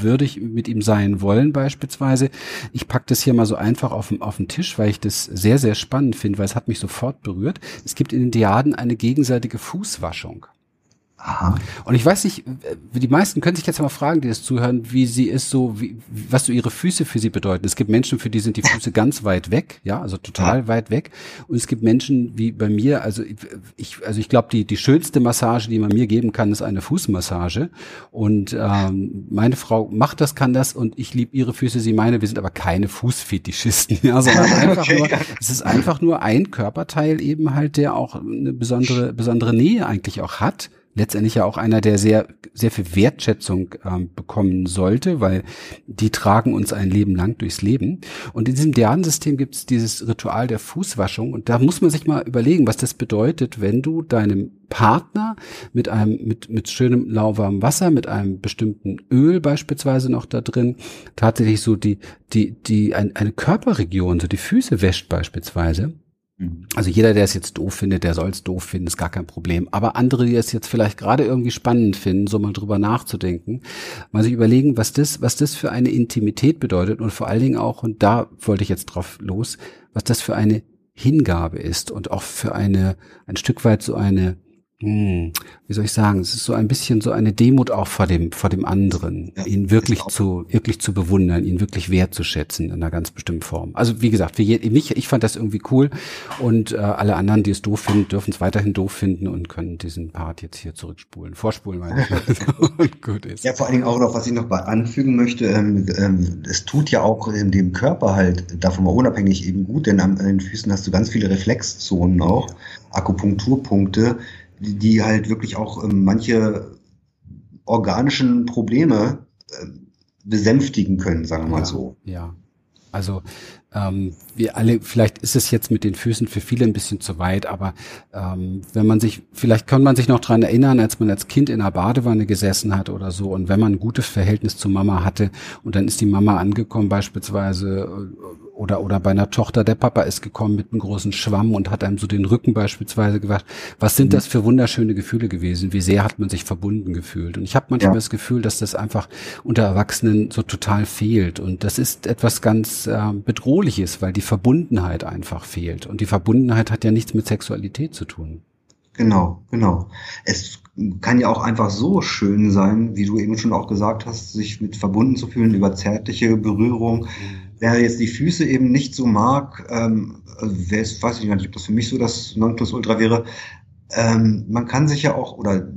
[0.00, 2.30] würde ich mit ihm sein wollen beispielsweise.
[2.72, 5.58] Ich pack das hier mal so einfach auf, auf den Tisch, weil ich das sehr,
[5.58, 7.60] sehr spannend finde, weil es hat mich sofort berührt.
[7.84, 10.46] Es gibt in den Diaden eine gegenseitige Fußwaschung.
[11.18, 11.54] Aha.
[11.86, 12.44] Und ich weiß nicht,
[12.92, 15.96] die meisten können sich jetzt mal fragen, die das zuhören, wie sie ist so, wie,
[16.08, 17.64] was so ihre Füße für sie bedeuten.
[17.64, 20.68] Es gibt Menschen, für die sind die Füße ganz weit weg, ja, also total ja.
[20.68, 21.10] weit weg.
[21.48, 23.22] Und es gibt Menschen wie bei mir, also
[23.76, 26.82] ich, also ich glaube, die, die schönste Massage, die man mir geben kann, ist eine
[26.82, 27.70] Fußmassage.
[28.10, 32.20] Und ähm, meine Frau macht das, kann das und ich liebe ihre Füße, sie meine,
[32.20, 34.98] wir sind aber keine Fußfetischisten, ja, sondern einfach okay.
[34.98, 35.08] nur,
[35.40, 40.20] es ist einfach nur ein Körperteil eben halt, der auch eine besondere, besondere Nähe eigentlich
[40.20, 45.44] auch hat letztendlich ja auch einer, der sehr, sehr viel Wertschätzung ähm, bekommen sollte, weil
[45.86, 48.00] die tragen uns ein Leben lang durchs Leben.
[48.32, 51.32] Und in diesem Diadensystem gibt es dieses Ritual der Fußwaschung.
[51.32, 55.36] Und da muss man sich mal überlegen, was das bedeutet, wenn du deinem Partner
[55.72, 60.76] mit einem, mit, mit schönem lauwarmem Wasser, mit einem bestimmten Öl beispielsweise noch da drin,
[61.14, 61.98] tatsächlich so die,
[62.32, 65.92] die, die, ein, eine Körperregion, so die Füße wäscht beispielsweise.
[66.74, 69.26] Also jeder, der es jetzt doof findet, der soll es doof finden, ist gar kein
[69.26, 69.68] Problem.
[69.70, 73.62] Aber andere, die es jetzt vielleicht gerade irgendwie spannend finden, so mal drüber nachzudenken,
[74.12, 77.56] mal sich überlegen, was das, was das für eine Intimität bedeutet und vor allen Dingen
[77.56, 79.56] auch, und da wollte ich jetzt drauf los,
[79.94, 80.62] was das für eine
[80.92, 84.36] Hingabe ist und auch für eine, ein Stück weit so eine,
[84.78, 85.32] wie
[85.70, 88.50] soll ich sagen, es ist so ein bisschen so eine Demut auch vor dem, vor
[88.50, 93.10] dem anderen, ja, ihn wirklich zu, wirklich zu bewundern, ihn wirklich wertzuschätzen in einer ganz
[93.10, 93.70] bestimmten Form.
[93.72, 95.88] Also wie gesagt, für mich, ich fand das irgendwie cool
[96.40, 99.78] und äh, alle anderen, die es doof finden, dürfen es weiterhin doof finden und können
[99.78, 102.38] diesen Part jetzt hier zurückspulen, vorspulen, meine ich.
[102.78, 103.44] und gut ist.
[103.44, 106.90] Ja, vor allen Dingen auch noch, was ich noch anfügen möchte, ähm, ähm, es tut
[106.90, 110.70] ja auch in dem Körper halt davon mal unabhängig eben gut, denn an den Füßen
[110.70, 112.54] hast du ganz viele Reflexzonen auch,
[112.90, 114.18] Akupunkturpunkte,
[114.58, 116.76] die halt wirklich auch ähm, manche
[117.64, 119.66] organischen Probleme äh,
[120.24, 121.96] besänftigen können, sagen wir mal ja, so.
[122.04, 122.34] Ja.
[122.92, 123.22] Also
[123.72, 127.18] ähm, wir alle, vielleicht ist es jetzt mit den Füßen für viele ein bisschen zu
[127.18, 127.74] weit, aber
[128.12, 131.50] ähm, wenn man sich, vielleicht kann man sich noch dran erinnern, als man als Kind
[131.50, 135.04] in einer Badewanne gesessen hat oder so und wenn man ein gutes Verhältnis zu Mama
[135.04, 135.30] hatte
[135.62, 137.88] und dann ist die Mama angekommen beispielsweise
[138.56, 141.84] oder, oder bei einer Tochter, der Papa ist gekommen mit einem großen Schwamm und hat
[141.84, 143.44] einem so den Rücken beispielsweise gemacht.
[143.78, 144.16] Was sind mhm.
[144.16, 145.72] das für wunderschöne Gefühle gewesen?
[145.72, 147.36] Wie sehr hat man sich verbunden gefühlt?
[147.36, 147.96] Und ich habe manchmal ja.
[147.96, 149.08] das Gefühl, dass das einfach
[149.44, 151.38] unter Erwachsenen so total fehlt.
[151.38, 155.86] Und das ist etwas ganz äh, Bedrohliches, weil die Verbundenheit einfach fehlt.
[155.86, 158.42] Und die Verbundenheit hat ja nichts mit Sexualität zu tun.
[158.92, 159.88] Genau, genau.
[160.24, 160.60] Es
[161.00, 164.60] kann ja auch einfach so schön sein, wie du eben schon auch gesagt hast, sich
[164.60, 167.00] mit verbunden zu fühlen über zärtliche Berührung.
[167.00, 171.46] Mhm wer jetzt die Füße eben nicht so mag, ähm, wer ist, weiß ich nicht,
[171.46, 173.24] ob das für mich so das Nonplusultra wäre,
[173.92, 175.68] ähm, man kann sich ja auch oder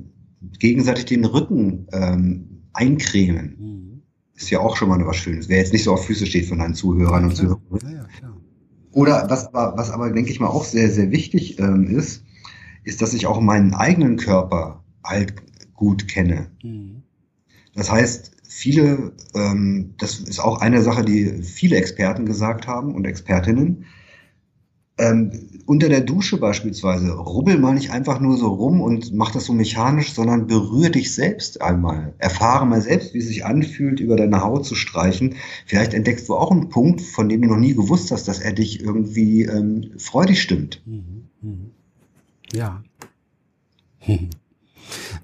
[0.59, 3.55] gegenseitig den Rücken ähm, eincremen.
[3.59, 3.98] Mhm.
[4.39, 5.49] Ist ja auch schon mal was Schönes.
[5.49, 7.61] Wer jetzt nicht so auf Füße steht von deinen Zuhörern ja, und Zuhörern.
[7.83, 7.89] Ja,
[8.21, 8.37] ja,
[8.91, 12.23] oder was aber, was aber, denke ich mal, auch sehr, sehr wichtig ähm, ist,
[12.85, 15.33] ist, dass ich auch meinen eigenen Körper halt
[15.73, 16.49] gut kenne.
[16.63, 17.03] Mhm.
[17.75, 23.05] Das heißt, viele, ähm, das ist auch eine Sache, die viele Experten gesagt haben und
[23.05, 23.85] Expertinnen,
[24.97, 29.45] ähm, unter der Dusche beispielsweise, rubbel mal nicht einfach nur so rum und mach das
[29.45, 32.15] so mechanisch, sondern berühre dich selbst einmal.
[32.17, 35.35] Erfahre mal selbst, wie es sich anfühlt, über deine Haut zu streichen.
[35.67, 38.53] Vielleicht entdeckst du auch einen Punkt, von dem du noch nie gewusst hast, dass er
[38.53, 40.81] dich irgendwie ähm, freudig stimmt.
[40.87, 41.69] Mhm.
[42.51, 42.83] Ja.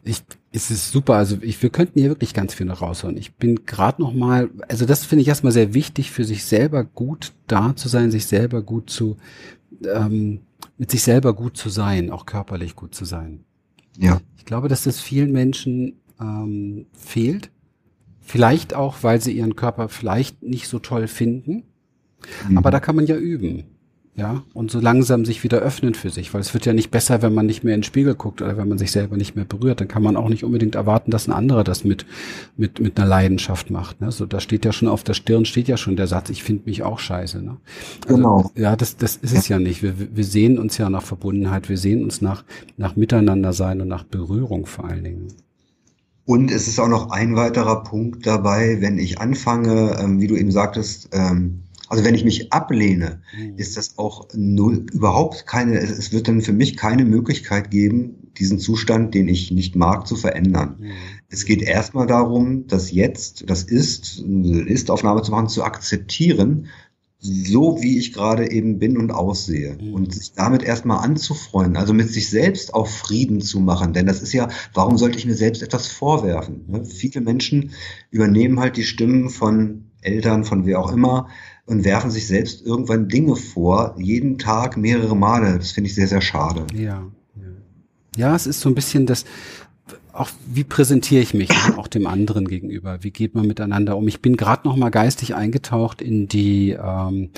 [0.03, 0.21] Ich,
[0.51, 1.15] es ist super.
[1.15, 3.17] Also ich, wir könnten hier wirklich ganz viel noch rausholen.
[3.17, 6.83] Ich bin gerade noch mal, also das finde ich erstmal sehr wichtig, für sich selber
[6.83, 9.17] gut da zu sein, sich selber gut zu,
[9.83, 10.41] ähm,
[10.77, 13.43] mit sich selber gut zu sein, auch körperlich gut zu sein.
[13.97, 14.19] Ja.
[14.37, 17.51] Ich glaube, dass das vielen Menschen ähm, fehlt.
[18.19, 21.63] Vielleicht auch, weil sie ihren Körper vielleicht nicht so toll finden.
[22.49, 22.57] Mhm.
[22.57, 23.65] Aber da kann man ja üben
[24.17, 27.21] ja, und so langsam sich wieder öffnen für sich, weil es wird ja nicht besser,
[27.21, 29.43] wenn man nicht mehr in den Spiegel guckt oder wenn man sich selber nicht mehr
[29.43, 32.05] berührt, dann kann man auch nicht unbedingt erwarten, dass ein anderer das mit
[32.55, 33.99] mit mit einer Leidenschaft macht.
[33.99, 34.13] Ne?
[34.13, 36.63] So, da steht ja schon auf der Stirn steht ja schon der Satz, ich finde
[36.65, 37.41] mich auch scheiße.
[37.41, 37.57] Ne?
[38.05, 38.51] Also, genau.
[38.55, 39.83] Ja, das das ist es ja nicht.
[39.83, 42.45] Wir wir sehen uns ja nach Verbundenheit, wir sehen uns nach
[42.77, 45.27] nach Miteinander sein und nach Berührung vor allen Dingen.
[46.23, 50.37] Und es ist auch noch ein weiterer Punkt dabei, wenn ich anfange, ähm, wie du
[50.37, 51.09] eben sagtest.
[51.11, 53.57] Ähm, also wenn ich mich ablehne, mhm.
[53.57, 58.59] ist das auch null, überhaupt keine, es wird dann für mich keine Möglichkeit geben, diesen
[58.59, 60.77] Zustand, den ich nicht mag, zu verändern.
[60.79, 60.91] Mhm.
[61.29, 66.67] Es geht erstmal darum, das Jetzt, das Ist, eine Ist-Aufnahme zu machen, zu akzeptieren,
[67.19, 69.93] so wie ich gerade eben bin und aussehe mhm.
[69.93, 74.21] und sich damit erstmal anzufreunden, also mit sich selbst auch Frieden zu machen, denn das
[74.21, 76.65] ist ja, warum sollte ich mir selbst etwas vorwerfen?
[76.67, 76.85] Ne?
[76.85, 77.71] Viele Menschen
[78.11, 81.29] übernehmen halt die Stimmen von Eltern, von wer auch immer,
[81.65, 85.57] und werfen sich selbst irgendwann Dinge vor, jeden Tag mehrere Male.
[85.57, 86.65] Das finde ich sehr, sehr schade.
[86.73, 87.03] Ja.
[88.15, 89.25] Ja, es ist so ein bisschen das,
[90.15, 92.99] auch wie präsentiere ich mich auch dem anderen gegenüber?
[93.01, 94.07] Wie geht man miteinander um?
[94.07, 97.31] Ich bin gerade noch mal geistig eingetaucht in die ähm,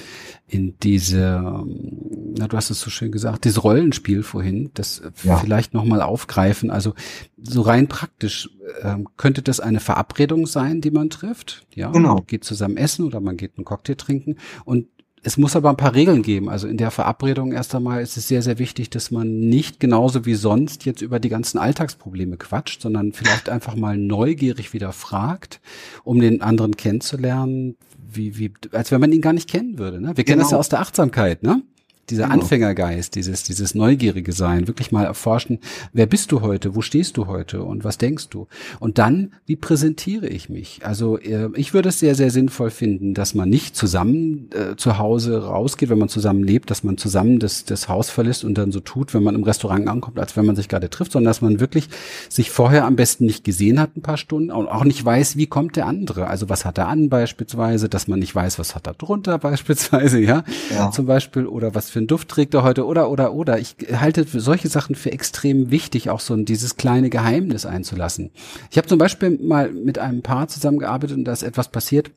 [0.47, 5.37] in diese, ähm, na du hast es so schön gesagt, dieses Rollenspiel vorhin, das ja.
[5.37, 6.71] vielleicht noch mal aufgreifen.
[6.71, 6.93] Also
[7.41, 8.49] so rein praktisch
[8.81, 11.65] ähm, könnte das eine Verabredung sein, die man trifft.
[11.75, 12.15] Ja, genau.
[12.15, 14.87] man geht zusammen essen oder man geht einen Cocktail trinken und
[15.23, 16.47] es muss aber ein paar Regeln geben.
[16.49, 20.25] Also in der Verabredung erst einmal ist es sehr, sehr wichtig, dass man nicht genauso
[20.25, 25.59] wie sonst jetzt über die ganzen Alltagsprobleme quatscht, sondern vielleicht einfach mal neugierig wieder fragt,
[26.03, 29.99] um den anderen kennenzulernen, wie, wie, als wenn man ihn gar nicht kennen würde.
[29.99, 30.15] Ne?
[30.15, 30.43] Wir kennen genau.
[30.43, 31.61] das ja aus der Achtsamkeit, ne?
[32.09, 32.35] Dieser genau.
[32.35, 35.59] Anfängergeist, dieses, dieses neugierige Sein, wirklich mal erforschen,
[35.93, 38.47] wer bist du heute, wo stehst du heute und was denkst du?
[38.79, 40.81] Und dann, wie präsentiere ich mich?
[40.83, 44.97] Also äh, ich würde es sehr, sehr sinnvoll finden, dass man nicht zusammen äh, zu
[44.97, 48.71] Hause rausgeht, wenn man zusammen lebt, dass man zusammen das, das Haus verlässt und dann
[48.71, 51.41] so tut, wenn man im Restaurant ankommt, als wenn man sich gerade trifft, sondern dass
[51.41, 51.89] man wirklich
[52.29, 55.47] sich vorher am besten nicht gesehen hat ein paar Stunden und auch nicht weiß, wie
[55.47, 56.27] kommt der andere.
[56.27, 60.19] Also was hat er an beispielsweise, dass man nicht weiß, was hat er drunter beispielsweise,
[60.19, 60.43] ja,
[60.73, 60.91] ja.
[60.91, 63.59] zum Beispiel, oder was für einen Duft trägt er heute, oder, oder, oder.
[63.59, 68.31] Ich halte solche Sachen für extrem wichtig, auch so dieses kleine Geheimnis einzulassen.
[68.71, 72.11] Ich habe zum Beispiel mal mit einem Paar zusammengearbeitet und da ist etwas passiert.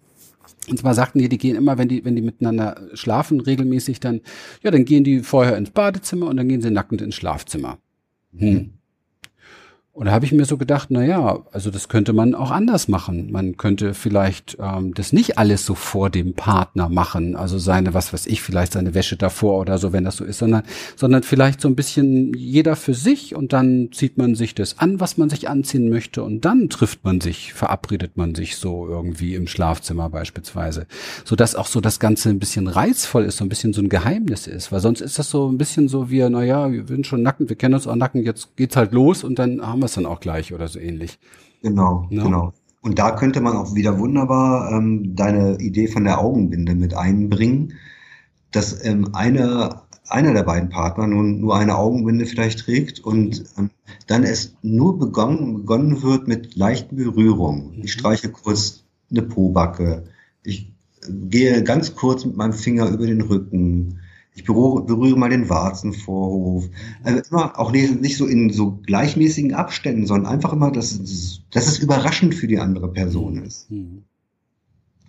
[0.69, 4.21] Und zwar sagten die, die gehen immer, wenn die, wenn die miteinander schlafen, regelmäßig dann,
[4.63, 7.79] ja, dann gehen die vorher ins Badezimmer und dann gehen sie nackend ins Schlafzimmer.
[8.37, 8.75] Hm.
[10.01, 12.89] Und da habe ich mir so gedacht, na ja, also das könnte man auch anders
[12.89, 13.31] machen.
[13.31, 18.11] Man könnte vielleicht ähm, das nicht alles so vor dem Partner machen, also seine, was
[18.15, 20.63] weiß ich, vielleicht seine Wäsche davor oder so, wenn das so ist, sondern,
[20.97, 25.01] sondern vielleicht so ein bisschen jeder für sich und dann zieht man sich das an,
[25.01, 29.35] was man sich anziehen möchte und dann trifft man sich, verabredet man sich so irgendwie
[29.35, 30.87] im Schlafzimmer beispielsweise,
[31.27, 33.91] so dass auch so das Ganze ein bisschen reizvoll ist, so ein bisschen so ein
[33.91, 37.07] Geheimnis ist, weil sonst ist das so ein bisschen so wie, na ja, wir sind
[37.07, 39.90] schon nacken, wir kennen uns auch nacken, jetzt geht's halt los und dann haben wir
[39.91, 41.19] es dann auch gleich oder so ähnlich.
[41.63, 42.25] Genau, no?
[42.25, 42.53] genau.
[42.83, 47.75] Und da könnte man auch wieder wunderbar ähm, deine Idee von der Augenbinde mit einbringen,
[48.53, 53.71] dass ähm, einer, einer der beiden Partner nun nur eine Augenbinde vielleicht trägt und ähm,
[54.07, 57.75] dann es nur begonnen, begonnen wird mit leichten Berührungen.
[57.75, 58.01] Ich mhm.
[58.01, 60.05] streiche kurz eine Pobacke,
[60.43, 60.73] ich
[61.03, 64.01] äh, gehe ganz kurz mit meinem Finger über den Rücken,
[64.41, 66.69] ich berühre, berühre mal den Warzenvorhof.
[67.03, 70.99] Also immer auch nicht, nicht so in so gleichmäßigen Abständen, sondern einfach immer, dass,
[71.51, 73.69] dass es überraschend für die andere Person ist.
[73.71, 74.03] Hm.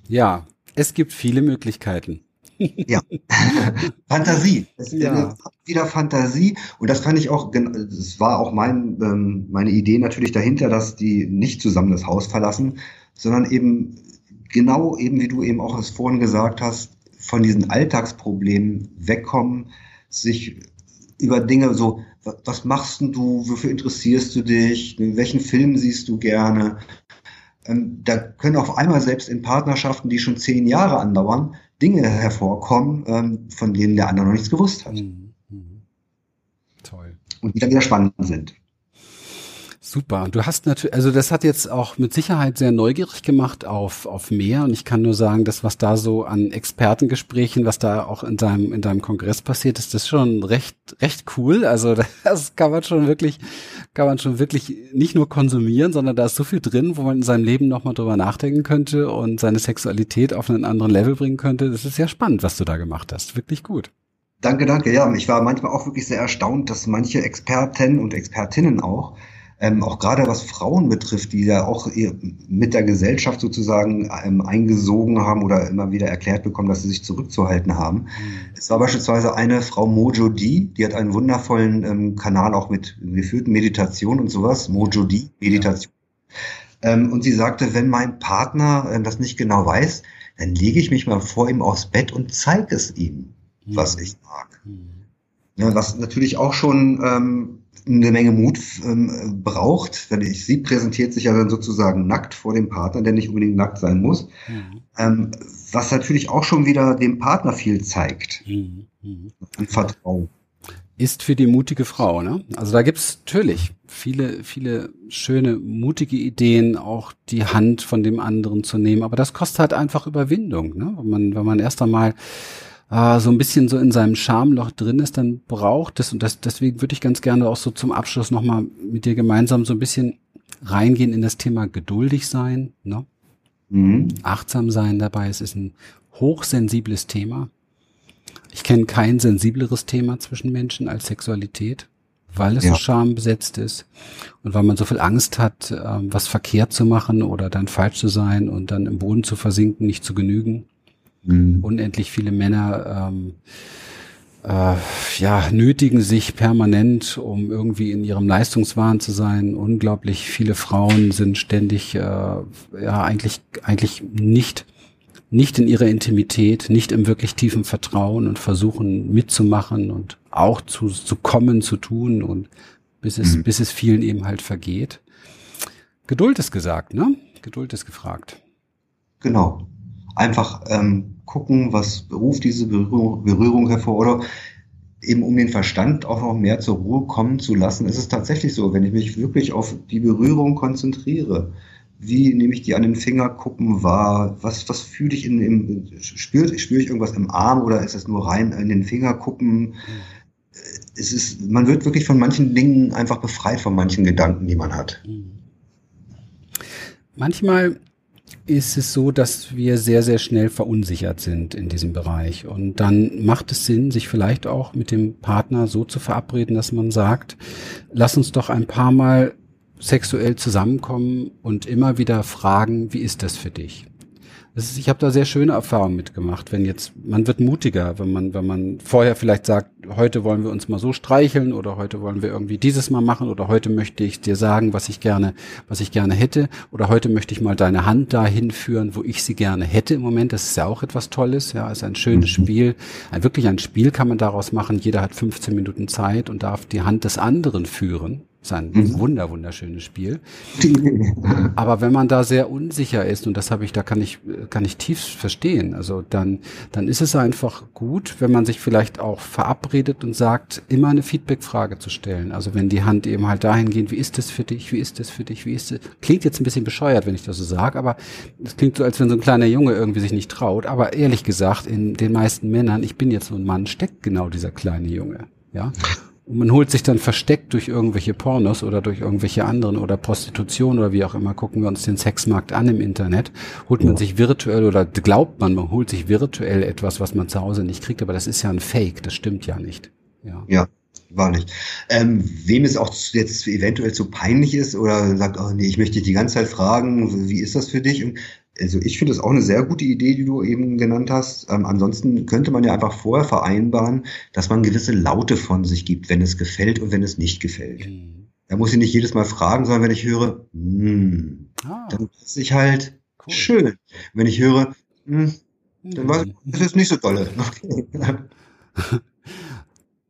[0.08, 2.22] Ja, es gibt viele Möglichkeiten.
[2.58, 3.02] Ja,
[4.08, 4.68] Fantasie.
[4.78, 5.34] Es ja.
[5.66, 6.56] wieder Fantasie.
[6.78, 10.96] Und das fand ich auch, das war auch mein, ähm, meine Idee natürlich dahinter, dass
[10.96, 12.78] die nicht zusammen das Haus verlassen,
[13.16, 13.96] sondern eben
[14.50, 19.68] genau eben, wie du eben auch es vorhin gesagt hast, von diesen Alltagsproblemen wegkommen,
[20.10, 20.60] sich
[21.20, 22.02] über Dinge so,
[22.46, 26.80] was machst du, wofür interessierst du dich, welchen Film siehst du gerne.
[27.66, 33.04] Ähm, da können auf einmal selbst in Partnerschaften, die schon zehn Jahre andauern, Dinge hervorkommen,
[33.08, 34.94] ähm, von denen der andere noch nichts gewusst hat.
[34.94, 35.34] Mhm.
[35.50, 35.82] mhm.
[36.84, 37.18] Toll.
[37.42, 38.56] Und die dann wieder spannend sind.
[39.92, 40.30] Super.
[40.32, 44.32] Du hast natürlich, also das hat jetzt auch mit Sicherheit sehr neugierig gemacht auf, auf
[44.32, 44.64] mehr.
[44.64, 48.38] Und ich kann nur sagen, das, was da so an Expertengesprächen, was da auch in
[48.38, 51.66] deinem, in deinem Kongress passiert ist, das ist schon recht, recht cool.
[51.66, 53.40] Also das kann man schon wirklich,
[53.94, 57.18] kann man schon wirklich nicht nur konsumieren, sondern da ist so viel drin, wo man
[57.18, 61.36] in seinem Leben nochmal drüber nachdenken könnte und seine Sexualität auf einen anderen Level bringen
[61.36, 61.70] könnte.
[61.70, 63.36] Das ist sehr spannend, was du da gemacht hast.
[63.36, 63.92] Wirklich gut.
[64.40, 64.94] Danke, danke.
[64.94, 69.18] Ja, ich war manchmal auch wirklich sehr erstaunt, dass manche Experten und Expertinnen auch
[69.62, 71.88] ähm, auch gerade was Frauen betrifft, die ja auch
[72.48, 77.04] mit der Gesellschaft sozusagen ähm, eingesogen haben oder immer wieder erklärt bekommen, dass sie sich
[77.04, 78.00] zurückzuhalten haben.
[78.00, 78.08] Mhm.
[78.58, 82.98] Es war beispielsweise eine Frau Mojo D, die hat einen wundervollen ähm, Kanal auch mit
[83.04, 85.94] geführten Meditation und sowas, Mojo D, Meditation.
[86.84, 86.94] Ja.
[86.94, 90.02] Ähm, und sie sagte, wenn mein Partner äh, das nicht genau weiß,
[90.40, 93.36] dann lege ich mich mal vor ihm aufs Bett und zeige es ihm,
[93.68, 93.76] mhm.
[93.76, 94.60] was ich mag.
[94.66, 94.88] Mhm.
[95.56, 101.14] Ja, was natürlich auch schon ähm, eine Menge Mut ähm, braucht, weil ich, sie präsentiert
[101.14, 104.82] sich ja dann sozusagen nackt vor dem Partner, der nicht unbedingt nackt sein muss, mhm.
[104.98, 105.32] ähm,
[105.72, 108.44] was natürlich auch schon wieder dem Partner viel zeigt.
[108.48, 108.88] Mhm.
[109.02, 109.32] Mhm.
[109.68, 110.30] Vertrauen.
[110.98, 112.44] Ist für die mutige Frau, ne?
[112.56, 118.64] Also da gibt's natürlich viele, viele schöne, mutige Ideen, auch die Hand von dem anderen
[118.64, 120.94] zu nehmen, aber das kostet halt einfach Überwindung, ne?
[120.96, 122.14] Wenn man, wenn man erst einmal
[122.92, 126.40] äh, so ein bisschen so in seinem Schamloch drin ist, dann braucht es, und das,
[126.42, 129.80] deswegen würde ich ganz gerne auch so zum Abschluss nochmal mit dir gemeinsam so ein
[129.80, 130.20] bisschen
[130.64, 133.06] reingehen in das Thema geduldig sein, ne?
[133.70, 134.10] Mhm.
[134.24, 135.30] achtsam sein dabei.
[135.30, 135.74] Es ist ein
[136.16, 137.50] hochsensibles Thema.
[138.52, 141.88] Ich kenne kein sensibleres Thema zwischen Menschen als Sexualität,
[142.36, 142.72] weil es ja.
[142.72, 143.86] so schambesetzt ist
[144.44, 148.00] und weil man so viel Angst hat, ähm, was verkehrt zu machen oder dann falsch
[148.00, 150.66] zu sein und dann im Boden zu versinken, nicht zu genügen
[151.24, 151.64] mhm.
[151.64, 153.34] unendlich viele Männer ähm,
[154.44, 154.76] äh,
[155.20, 159.56] ja, nötigen sich permanent, um irgendwie in ihrem Leistungswahn zu sein.
[159.56, 164.66] Unglaublich viele Frauen sind ständig, äh, ja, eigentlich, eigentlich nicht,
[165.30, 170.88] nicht in ihrer Intimität, nicht im wirklich tiefen Vertrauen und versuchen mitzumachen und auch zu,
[170.88, 172.50] zu kommen, zu tun und
[173.00, 173.44] bis es, mhm.
[173.44, 175.02] bis es vielen eben halt vergeht.
[176.08, 177.16] Geduld ist gesagt, ne?
[177.42, 178.42] Geduld ist gefragt.
[179.22, 179.68] Genau
[180.16, 183.98] einfach ähm, gucken, was ruft diese Berührung, Berührung hervor.
[183.98, 184.22] Oder
[185.02, 188.54] eben um den Verstand auch noch mehr zur Ruhe kommen zu lassen, ist es tatsächlich
[188.54, 191.54] so, wenn ich mich wirklich auf die Berührung konzentriere,
[192.00, 194.36] wie nehme ich die an den Fingerkuppen wahr?
[194.42, 198.08] Was, was fühle ich in dem, spüre, spüre ich irgendwas im Arm oder ist es
[198.08, 199.76] nur rein in den Fingerkuppen?
[200.96, 204.76] Es ist, man wird wirklich von manchen Dingen einfach befreit von manchen Gedanken, die man
[204.76, 205.02] hat.
[207.16, 207.80] Manchmal
[208.46, 212.46] ist es so, dass wir sehr, sehr schnell verunsichert sind in diesem Bereich.
[212.46, 216.72] Und dann macht es Sinn, sich vielleicht auch mit dem Partner so zu verabreden, dass
[216.72, 217.38] man sagt,
[217.92, 219.34] lass uns doch ein paar Mal
[219.80, 223.86] sexuell zusammenkommen und immer wieder fragen, wie ist das für dich?
[224.54, 228.34] Ist, ich habe da sehr schöne Erfahrungen mitgemacht, wenn jetzt, man wird mutiger, wenn man,
[228.34, 232.22] wenn man vorher vielleicht sagt, heute wollen wir uns mal so streicheln oder heute wollen
[232.22, 235.36] wir irgendwie dieses mal machen oder heute möchte ich dir sagen, was ich gerne,
[235.70, 239.24] was ich gerne hätte oder heute möchte ich mal deine Hand dahin führen, wo ich
[239.24, 240.34] sie gerne hätte im Moment.
[240.34, 242.44] Das ist ja auch etwas Tolles, ja, ist ein schönes mhm.
[242.44, 242.76] Spiel.
[243.10, 244.80] Ein, wirklich ein Spiel kann man daraus machen.
[244.80, 248.24] Jeder hat 15 Minuten Zeit und darf die Hand des anderen führen.
[248.42, 248.98] Ist ein mhm.
[248.98, 250.20] wunder, wunderschönes Spiel.
[251.56, 254.18] Aber wenn man da sehr unsicher ist, und das habe ich, da kann ich,
[254.50, 256.40] kann ich tief verstehen, also dann,
[256.72, 261.04] dann ist es einfach gut, wenn man sich vielleicht auch verabredet und sagt, immer eine
[261.04, 262.32] Feedback-Frage zu stellen.
[262.32, 265.00] Also wenn die Hand eben halt dahin geht, wie ist das für dich, wie ist
[265.00, 265.80] das für dich, wie ist das?
[266.02, 267.96] Klingt jetzt ein bisschen bescheuert, wenn ich das so sage, aber
[268.44, 270.66] es klingt so, als wenn so ein kleiner Junge irgendwie sich nicht traut.
[270.66, 274.30] Aber ehrlich gesagt, in den meisten Männern, ich bin jetzt so ein Mann, steckt genau
[274.30, 275.28] dieser kleine Junge.
[275.54, 275.72] Ja.
[276.32, 280.80] Und man holt sich dann versteckt durch irgendwelche Pornos oder durch irgendwelche anderen oder Prostitution
[280.80, 283.34] oder wie auch immer, gucken wir uns den Sexmarkt an im Internet,
[283.68, 287.42] holt man sich virtuell oder glaubt man, man holt sich virtuell etwas, was man zu
[287.42, 289.92] Hause nicht kriegt, aber das ist ja ein Fake, das stimmt ja nicht.
[290.24, 290.46] Ja.
[290.48, 290.68] ja
[291.10, 291.48] wahrlich.
[291.90, 295.96] Ähm, wem es auch jetzt eventuell zu peinlich ist oder sagt, oh nee, ich möchte
[295.96, 298.06] dich die ganze Zeit fragen, wie ist das für dich?
[298.06, 298.20] Und
[298.62, 301.50] also ich finde das auch eine sehr gute Idee, die du eben genannt hast.
[301.50, 306.10] Ähm, ansonsten könnte man ja einfach vorher vereinbaren, dass man gewisse Laute von sich gibt,
[306.10, 307.88] wenn es gefällt und wenn es nicht gefällt.
[307.88, 308.28] Mhm.
[308.48, 311.88] Da muss ich nicht jedes Mal fragen, sondern wenn ich höre, mm, ah.
[311.90, 313.34] dann ist ich halt cool.
[313.34, 313.76] schön.
[314.14, 315.28] Wenn ich höre, mm,
[315.84, 317.30] dann war das ist nicht so tolle.
[317.38, 317.86] Okay.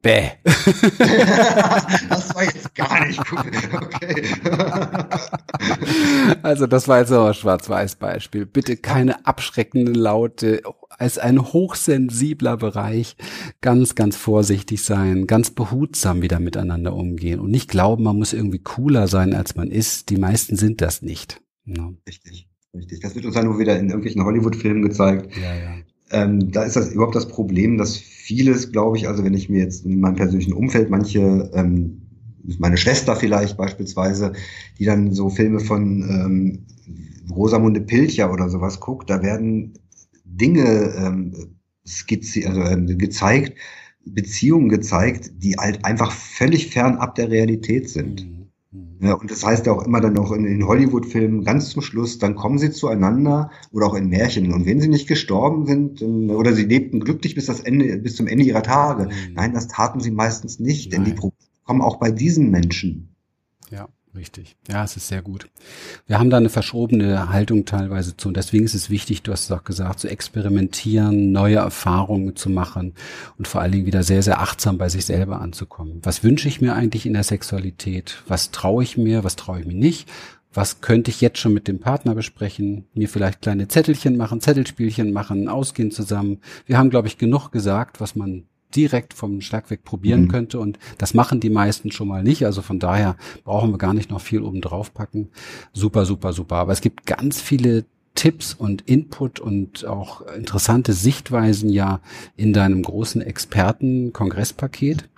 [0.02, 0.32] Bäh.
[0.44, 3.46] das war jetzt gar nicht gut.
[3.74, 4.26] Okay.
[6.44, 8.46] Also das war jetzt aber ein Schwarz-Weiß-Beispiel.
[8.46, 10.62] Bitte keine abschreckenden Laute.
[10.90, 13.16] Als ein hochsensibler Bereich
[13.62, 18.60] ganz, ganz vorsichtig sein, ganz behutsam wieder miteinander umgehen und nicht glauben, man muss irgendwie
[18.60, 20.10] cooler sein, als man ist.
[20.10, 21.42] Die meisten sind das nicht.
[21.66, 21.92] Ja.
[22.08, 22.48] Richtig.
[22.74, 23.02] Richtig.
[23.02, 25.36] Das wird uns ja nur wieder in irgendwelchen Hollywood-Filmen gezeigt.
[25.36, 25.76] Ja, ja.
[26.12, 27.96] Ähm, da ist das überhaupt das Problem, dass
[28.32, 32.02] vieles, glaube ich, also wenn ich mir jetzt in meinem persönlichen Umfeld manche, ähm,
[32.60, 34.32] meine Schwester vielleicht beispielsweise,
[34.80, 36.66] die dann so Filme von ähm,
[37.30, 39.74] Rosamunde Pilcher oder sowas guckt, da werden
[40.24, 41.34] Dinge ähm,
[41.86, 43.58] skizziert, also äh, gezeigt,
[44.06, 48.26] Beziehungen gezeigt, die halt einfach völlig fernab der Realität sind.
[48.26, 48.41] Mhm.
[49.02, 52.20] Ja, und das heißt ja auch immer dann noch in, in Hollywood-Filmen ganz zum Schluss,
[52.20, 54.54] dann kommen sie zueinander oder auch in Märchen.
[54.54, 58.28] Und wenn sie nicht gestorben sind oder sie lebten glücklich bis das Ende, bis zum
[58.28, 59.34] Ende ihrer Tage, mhm.
[59.34, 61.04] nein, das taten sie meistens nicht, nein.
[61.04, 63.16] denn die Probleme kommen auch bei diesen Menschen.
[63.72, 63.88] Ja.
[64.14, 64.58] Richtig.
[64.68, 65.48] Ja, es ist sehr gut.
[66.06, 68.28] Wir haben da eine verschobene Haltung teilweise zu.
[68.28, 72.50] Und deswegen ist es wichtig, du hast es auch gesagt, zu experimentieren, neue Erfahrungen zu
[72.50, 72.94] machen
[73.38, 76.00] und vor allen Dingen wieder sehr, sehr achtsam bei sich selber anzukommen.
[76.04, 78.22] Was wünsche ich mir eigentlich in der Sexualität?
[78.28, 79.24] Was traue ich mir?
[79.24, 80.10] Was traue ich mir nicht?
[80.54, 82.86] Was könnte ich jetzt schon mit dem Partner besprechen?
[82.94, 86.42] Mir vielleicht kleine Zettelchen machen, Zettelspielchen machen, ausgehen zusammen.
[86.66, 88.44] Wir haben, glaube ich, genug gesagt, was man
[88.76, 90.28] direkt vom Schlag weg probieren mhm.
[90.30, 90.60] könnte.
[90.60, 92.46] Und das machen die meisten schon mal nicht.
[92.46, 95.30] Also von daher brauchen wir gar nicht noch viel oben drauf packen.
[95.74, 96.56] Super, super, super.
[96.56, 102.02] Aber es gibt ganz viele Tipps und Input und auch interessante Sichtweisen ja
[102.36, 105.10] in deinem großen Experten-Kongresspaket.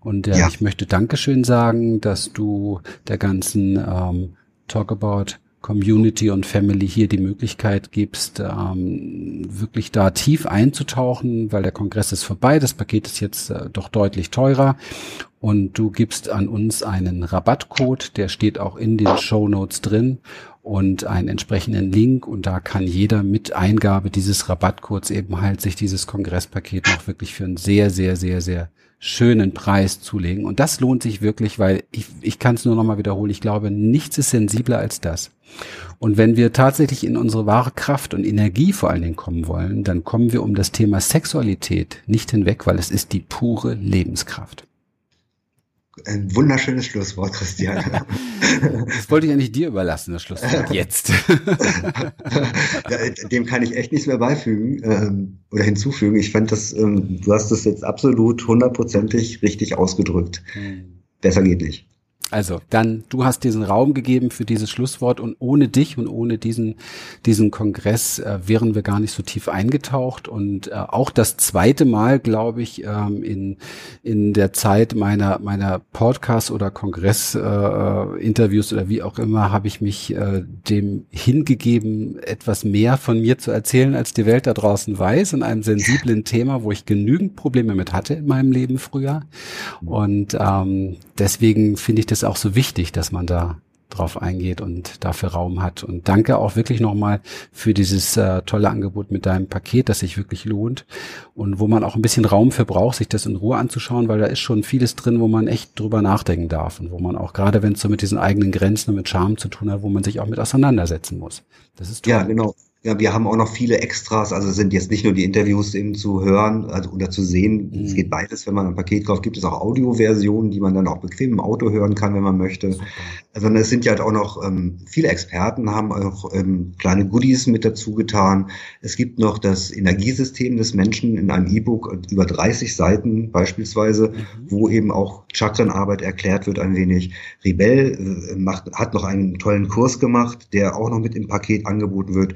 [0.00, 0.48] Und äh, ja.
[0.48, 4.36] ich möchte Dankeschön sagen, dass du der ganzen ähm,
[4.68, 11.62] Talk About Community und Family hier die Möglichkeit gibst, ähm, wirklich da tief einzutauchen, weil
[11.62, 14.76] der Kongress ist vorbei, das Paket ist jetzt äh, doch deutlich teurer.
[15.40, 20.18] Und du gibst an uns einen Rabattcode, der steht auch in den Show Notes drin
[20.62, 22.28] und einen entsprechenden Link.
[22.28, 27.34] Und da kann jeder mit Eingabe dieses Rabattcodes eben halt sich dieses Kongresspaket noch wirklich
[27.34, 28.70] für einen sehr, sehr, sehr, sehr
[29.04, 30.44] schönen Preis zulegen.
[30.44, 33.32] Und das lohnt sich wirklich, weil ich, ich kann es nur noch mal wiederholen.
[33.32, 35.32] Ich glaube, nichts ist sensibler als das.
[35.98, 39.82] Und wenn wir tatsächlich in unsere wahre Kraft und Energie vor allen Dingen kommen wollen,
[39.82, 44.68] dann kommen wir um das Thema Sexualität nicht hinweg, weil es ist die pure Lebenskraft.
[46.06, 47.84] Ein wunderschönes Schlusswort, Christian.
[48.86, 51.10] Das wollte ich eigentlich dir überlassen, das Schlusswort jetzt.
[53.30, 56.16] Dem kann ich echt nichts mehr beifügen ähm, oder hinzufügen.
[56.16, 60.42] Ich fand das, ähm, du hast das jetzt absolut hundertprozentig richtig ausgedrückt.
[60.52, 61.02] Hm.
[61.22, 61.88] Besser geht nicht.
[62.32, 66.38] Also, dann, du hast diesen Raum gegeben für dieses Schlusswort und ohne dich und ohne
[66.38, 66.76] diesen,
[67.26, 70.28] diesen Kongress äh, wären wir gar nicht so tief eingetaucht.
[70.28, 73.58] Und äh, auch das zweite Mal, glaube ich, ähm, in,
[74.02, 79.82] in der Zeit meiner, meiner Podcast- oder Kongress-Interviews äh, oder wie auch immer, habe ich
[79.82, 84.98] mich äh, dem hingegeben, etwas mehr von mir zu erzählen, als die Welt da draußen
[84.98, 89.20] weiß, in einem sensiblen Thema, wo ich genügend Probleme mit hatte in meinem Leben früher.
[89.84, 93.58] Und ähm, deswegen finde ich das ist auch so wichtig, dass man da
[93.90, 95.84] drauf eingeht und dafür Raum hat.
[95.84, 97.20] Und danke auch wirklich nochmal
[97.52, 100.86] für dieses äh, tolle Angebot mit deinem Paket, das sich wirklich lohnt
[101.34, 104.18] und wo man auch ein bisschen Raum für braucht, sich das in Ruhe anzuschauen, weil
[104.18, 107.34] da ist schon vieles drin, wo man echt drüber nachdenken darf und wo man auch
[107.34, 109.90] gerade, wenn es so mit diesen eigenen Grenzen und mit Charme zu tun hat, wo
[109.90, 111.42] man sich auch mit auseinandersetzen muss.
[111.76, 112.12] Das ist toll.
[112.12, 112.54] Ja, genau.
[112.84, 115.94] Ja, wir haben auch noch viele Extras, also sind jetzt nicht nur die Interviews eben
[115.94, 117.70] zu hören also, oder zu sehen.
[117.72, 117.84] Mhm.
[117.84, 120.88] Es geht beides, wenn man ein Paket kauft, gibt es auch Audioversionen, die man dann
[120.88, 122.72] auch bequem im Auto hören kann, wenn man möchte.
[122.72, 122.84] Super.
[123.34, 127.46] Also es sind ja halt auch noch ähm, viele Experten, haben auch ähm, kleine Goodies
[127.46, 128.50] mit dazu getan.
[128.80, 134.50] Es gibt noch das Energiesystem des Menschen in einem E-Book über 30 Seiten beispielsweise, mhm.
[134.50, 137.14] wo eben auch Chakrenarbeit erklärt wird ein wenig.
[137.44, 137.92] Rebell
[138.32, 142.14] äh, macht, hat noch einen tollen Kurs gemacht, der auch noch mit im Paket angeboten
[142.14, 142.34] wird.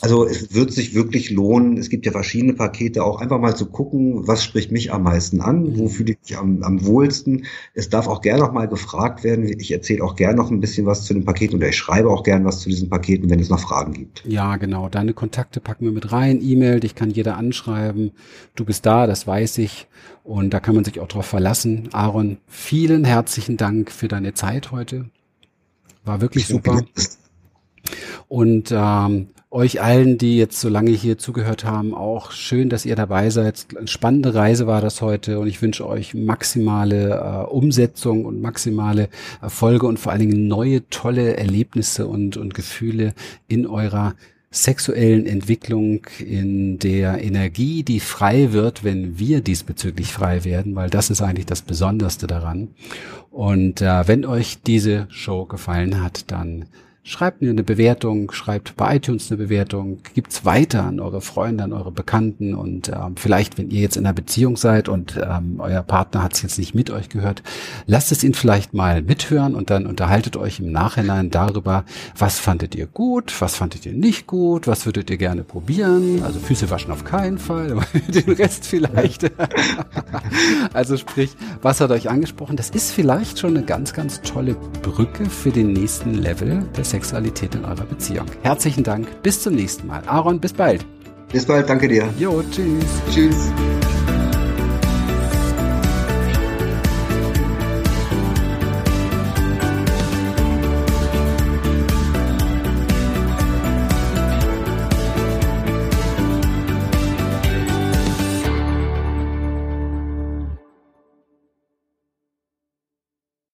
[0.00, 1.76] Also es wird sich wirklich lohnen.
[1.76, 5.40] Es gibt ja verschiedene Pakete, auch einfach mal zu gucken, was spricht mich am meisten
[5.40, 7.46] an, wo fühle ich mich am, am wohlsten.
[7.74, 9.44] Es darf auch gerne noch mal gefragt werden.
[9.46, 12.24] Ich erzähle auch gerne noch ein bisschen was zu den Paketen oder ich schreibe auch
[12.24, 14.24] gerne was zu diesen Paketen, wenn es noch Fragen gibt.
[14.26, 14.88] Ja, genau.
[14.88, 16.40] Deine Kontakte packen wir mit rein.
[16.42, 18.10] E-Mail, dich kann jeder anschreiben.
[18.56, 19.86] Du bist da, das weiß ich.
[20.24, 21.88] Und da kann man sich auch drauf verlassen.
[21.92, 25.10] Aaron, vielen herzlichen Dank für deine Zeit heute.
[26.04, 26.82] War wirklich super.
[28.34, 32.96] Und ähm, euch allen, die jetzt so lange hier zugehört haben, auch schön, dass ihr
[32.96, 33.68] dabei seid.
[33.78, 39.08] Eine spannende Reise war das heute und ich wünsche euch maximale äh, Umsetzung und maximale
[39.40, 43.14] Erfolge und vor allen Dingen neue tolle Erlebnisse und, und Gefühle
[43.46, 44.16] in eurer
[44.50, 51.08] sexuellen Entwicklung, in der Energie, die frei wird, wenn wir diesbezüglich frei werden, weil das
[51.08, 52.70] ist eigentlich das Besonderste daran.
[53.30, 56.64] Und äh, wenn euch diese Show gefallen hat, dann
[57.06, 61.74] Schreibt mir eine Bewertung, schreibt bei iTunes eine Bewertung, gibt's weiter an eure Freunde, an
[61.74, 65.82] eure Bekannten und ähm, vielleicht, wenn ihr jetzt in einer Beziehung seid und ähm, euer
[65.82, 67.42] Partner hat es jetzt nicht mit euch gehört,
[67.84, 71.84] lasst es ihn vielleicht mal mithören und dann unterhaltet euch im Nachhinein darüber,
[72.16, 76.22] was fandet ihr gut, was fandet ihr nicht gut, was würdet ihr gerne probieren.
[76.22, 79.30] Also Füße waschen auf keinen Fall, den Rest vielleicht.
[80.72, 82.56] also sprich, was hat euch angesprochen?
[82.56, 87.56] Das ist vielleicht schon eine ganz, ganz tolle Brücke für den nächsten Level des Sexualität
[87.56, 88.26] in eurer Beziehung.
[88.42, 90.02] Herzlichen Dank, bis zum nächsten Mal.
[90.06, 90.86] Aaron, bis bald.
[91.32, 92.08] Bis bald, danke dir.
[92.18, 92.84] Jo, tschüss.
[93.12, 93.50] Tschüss.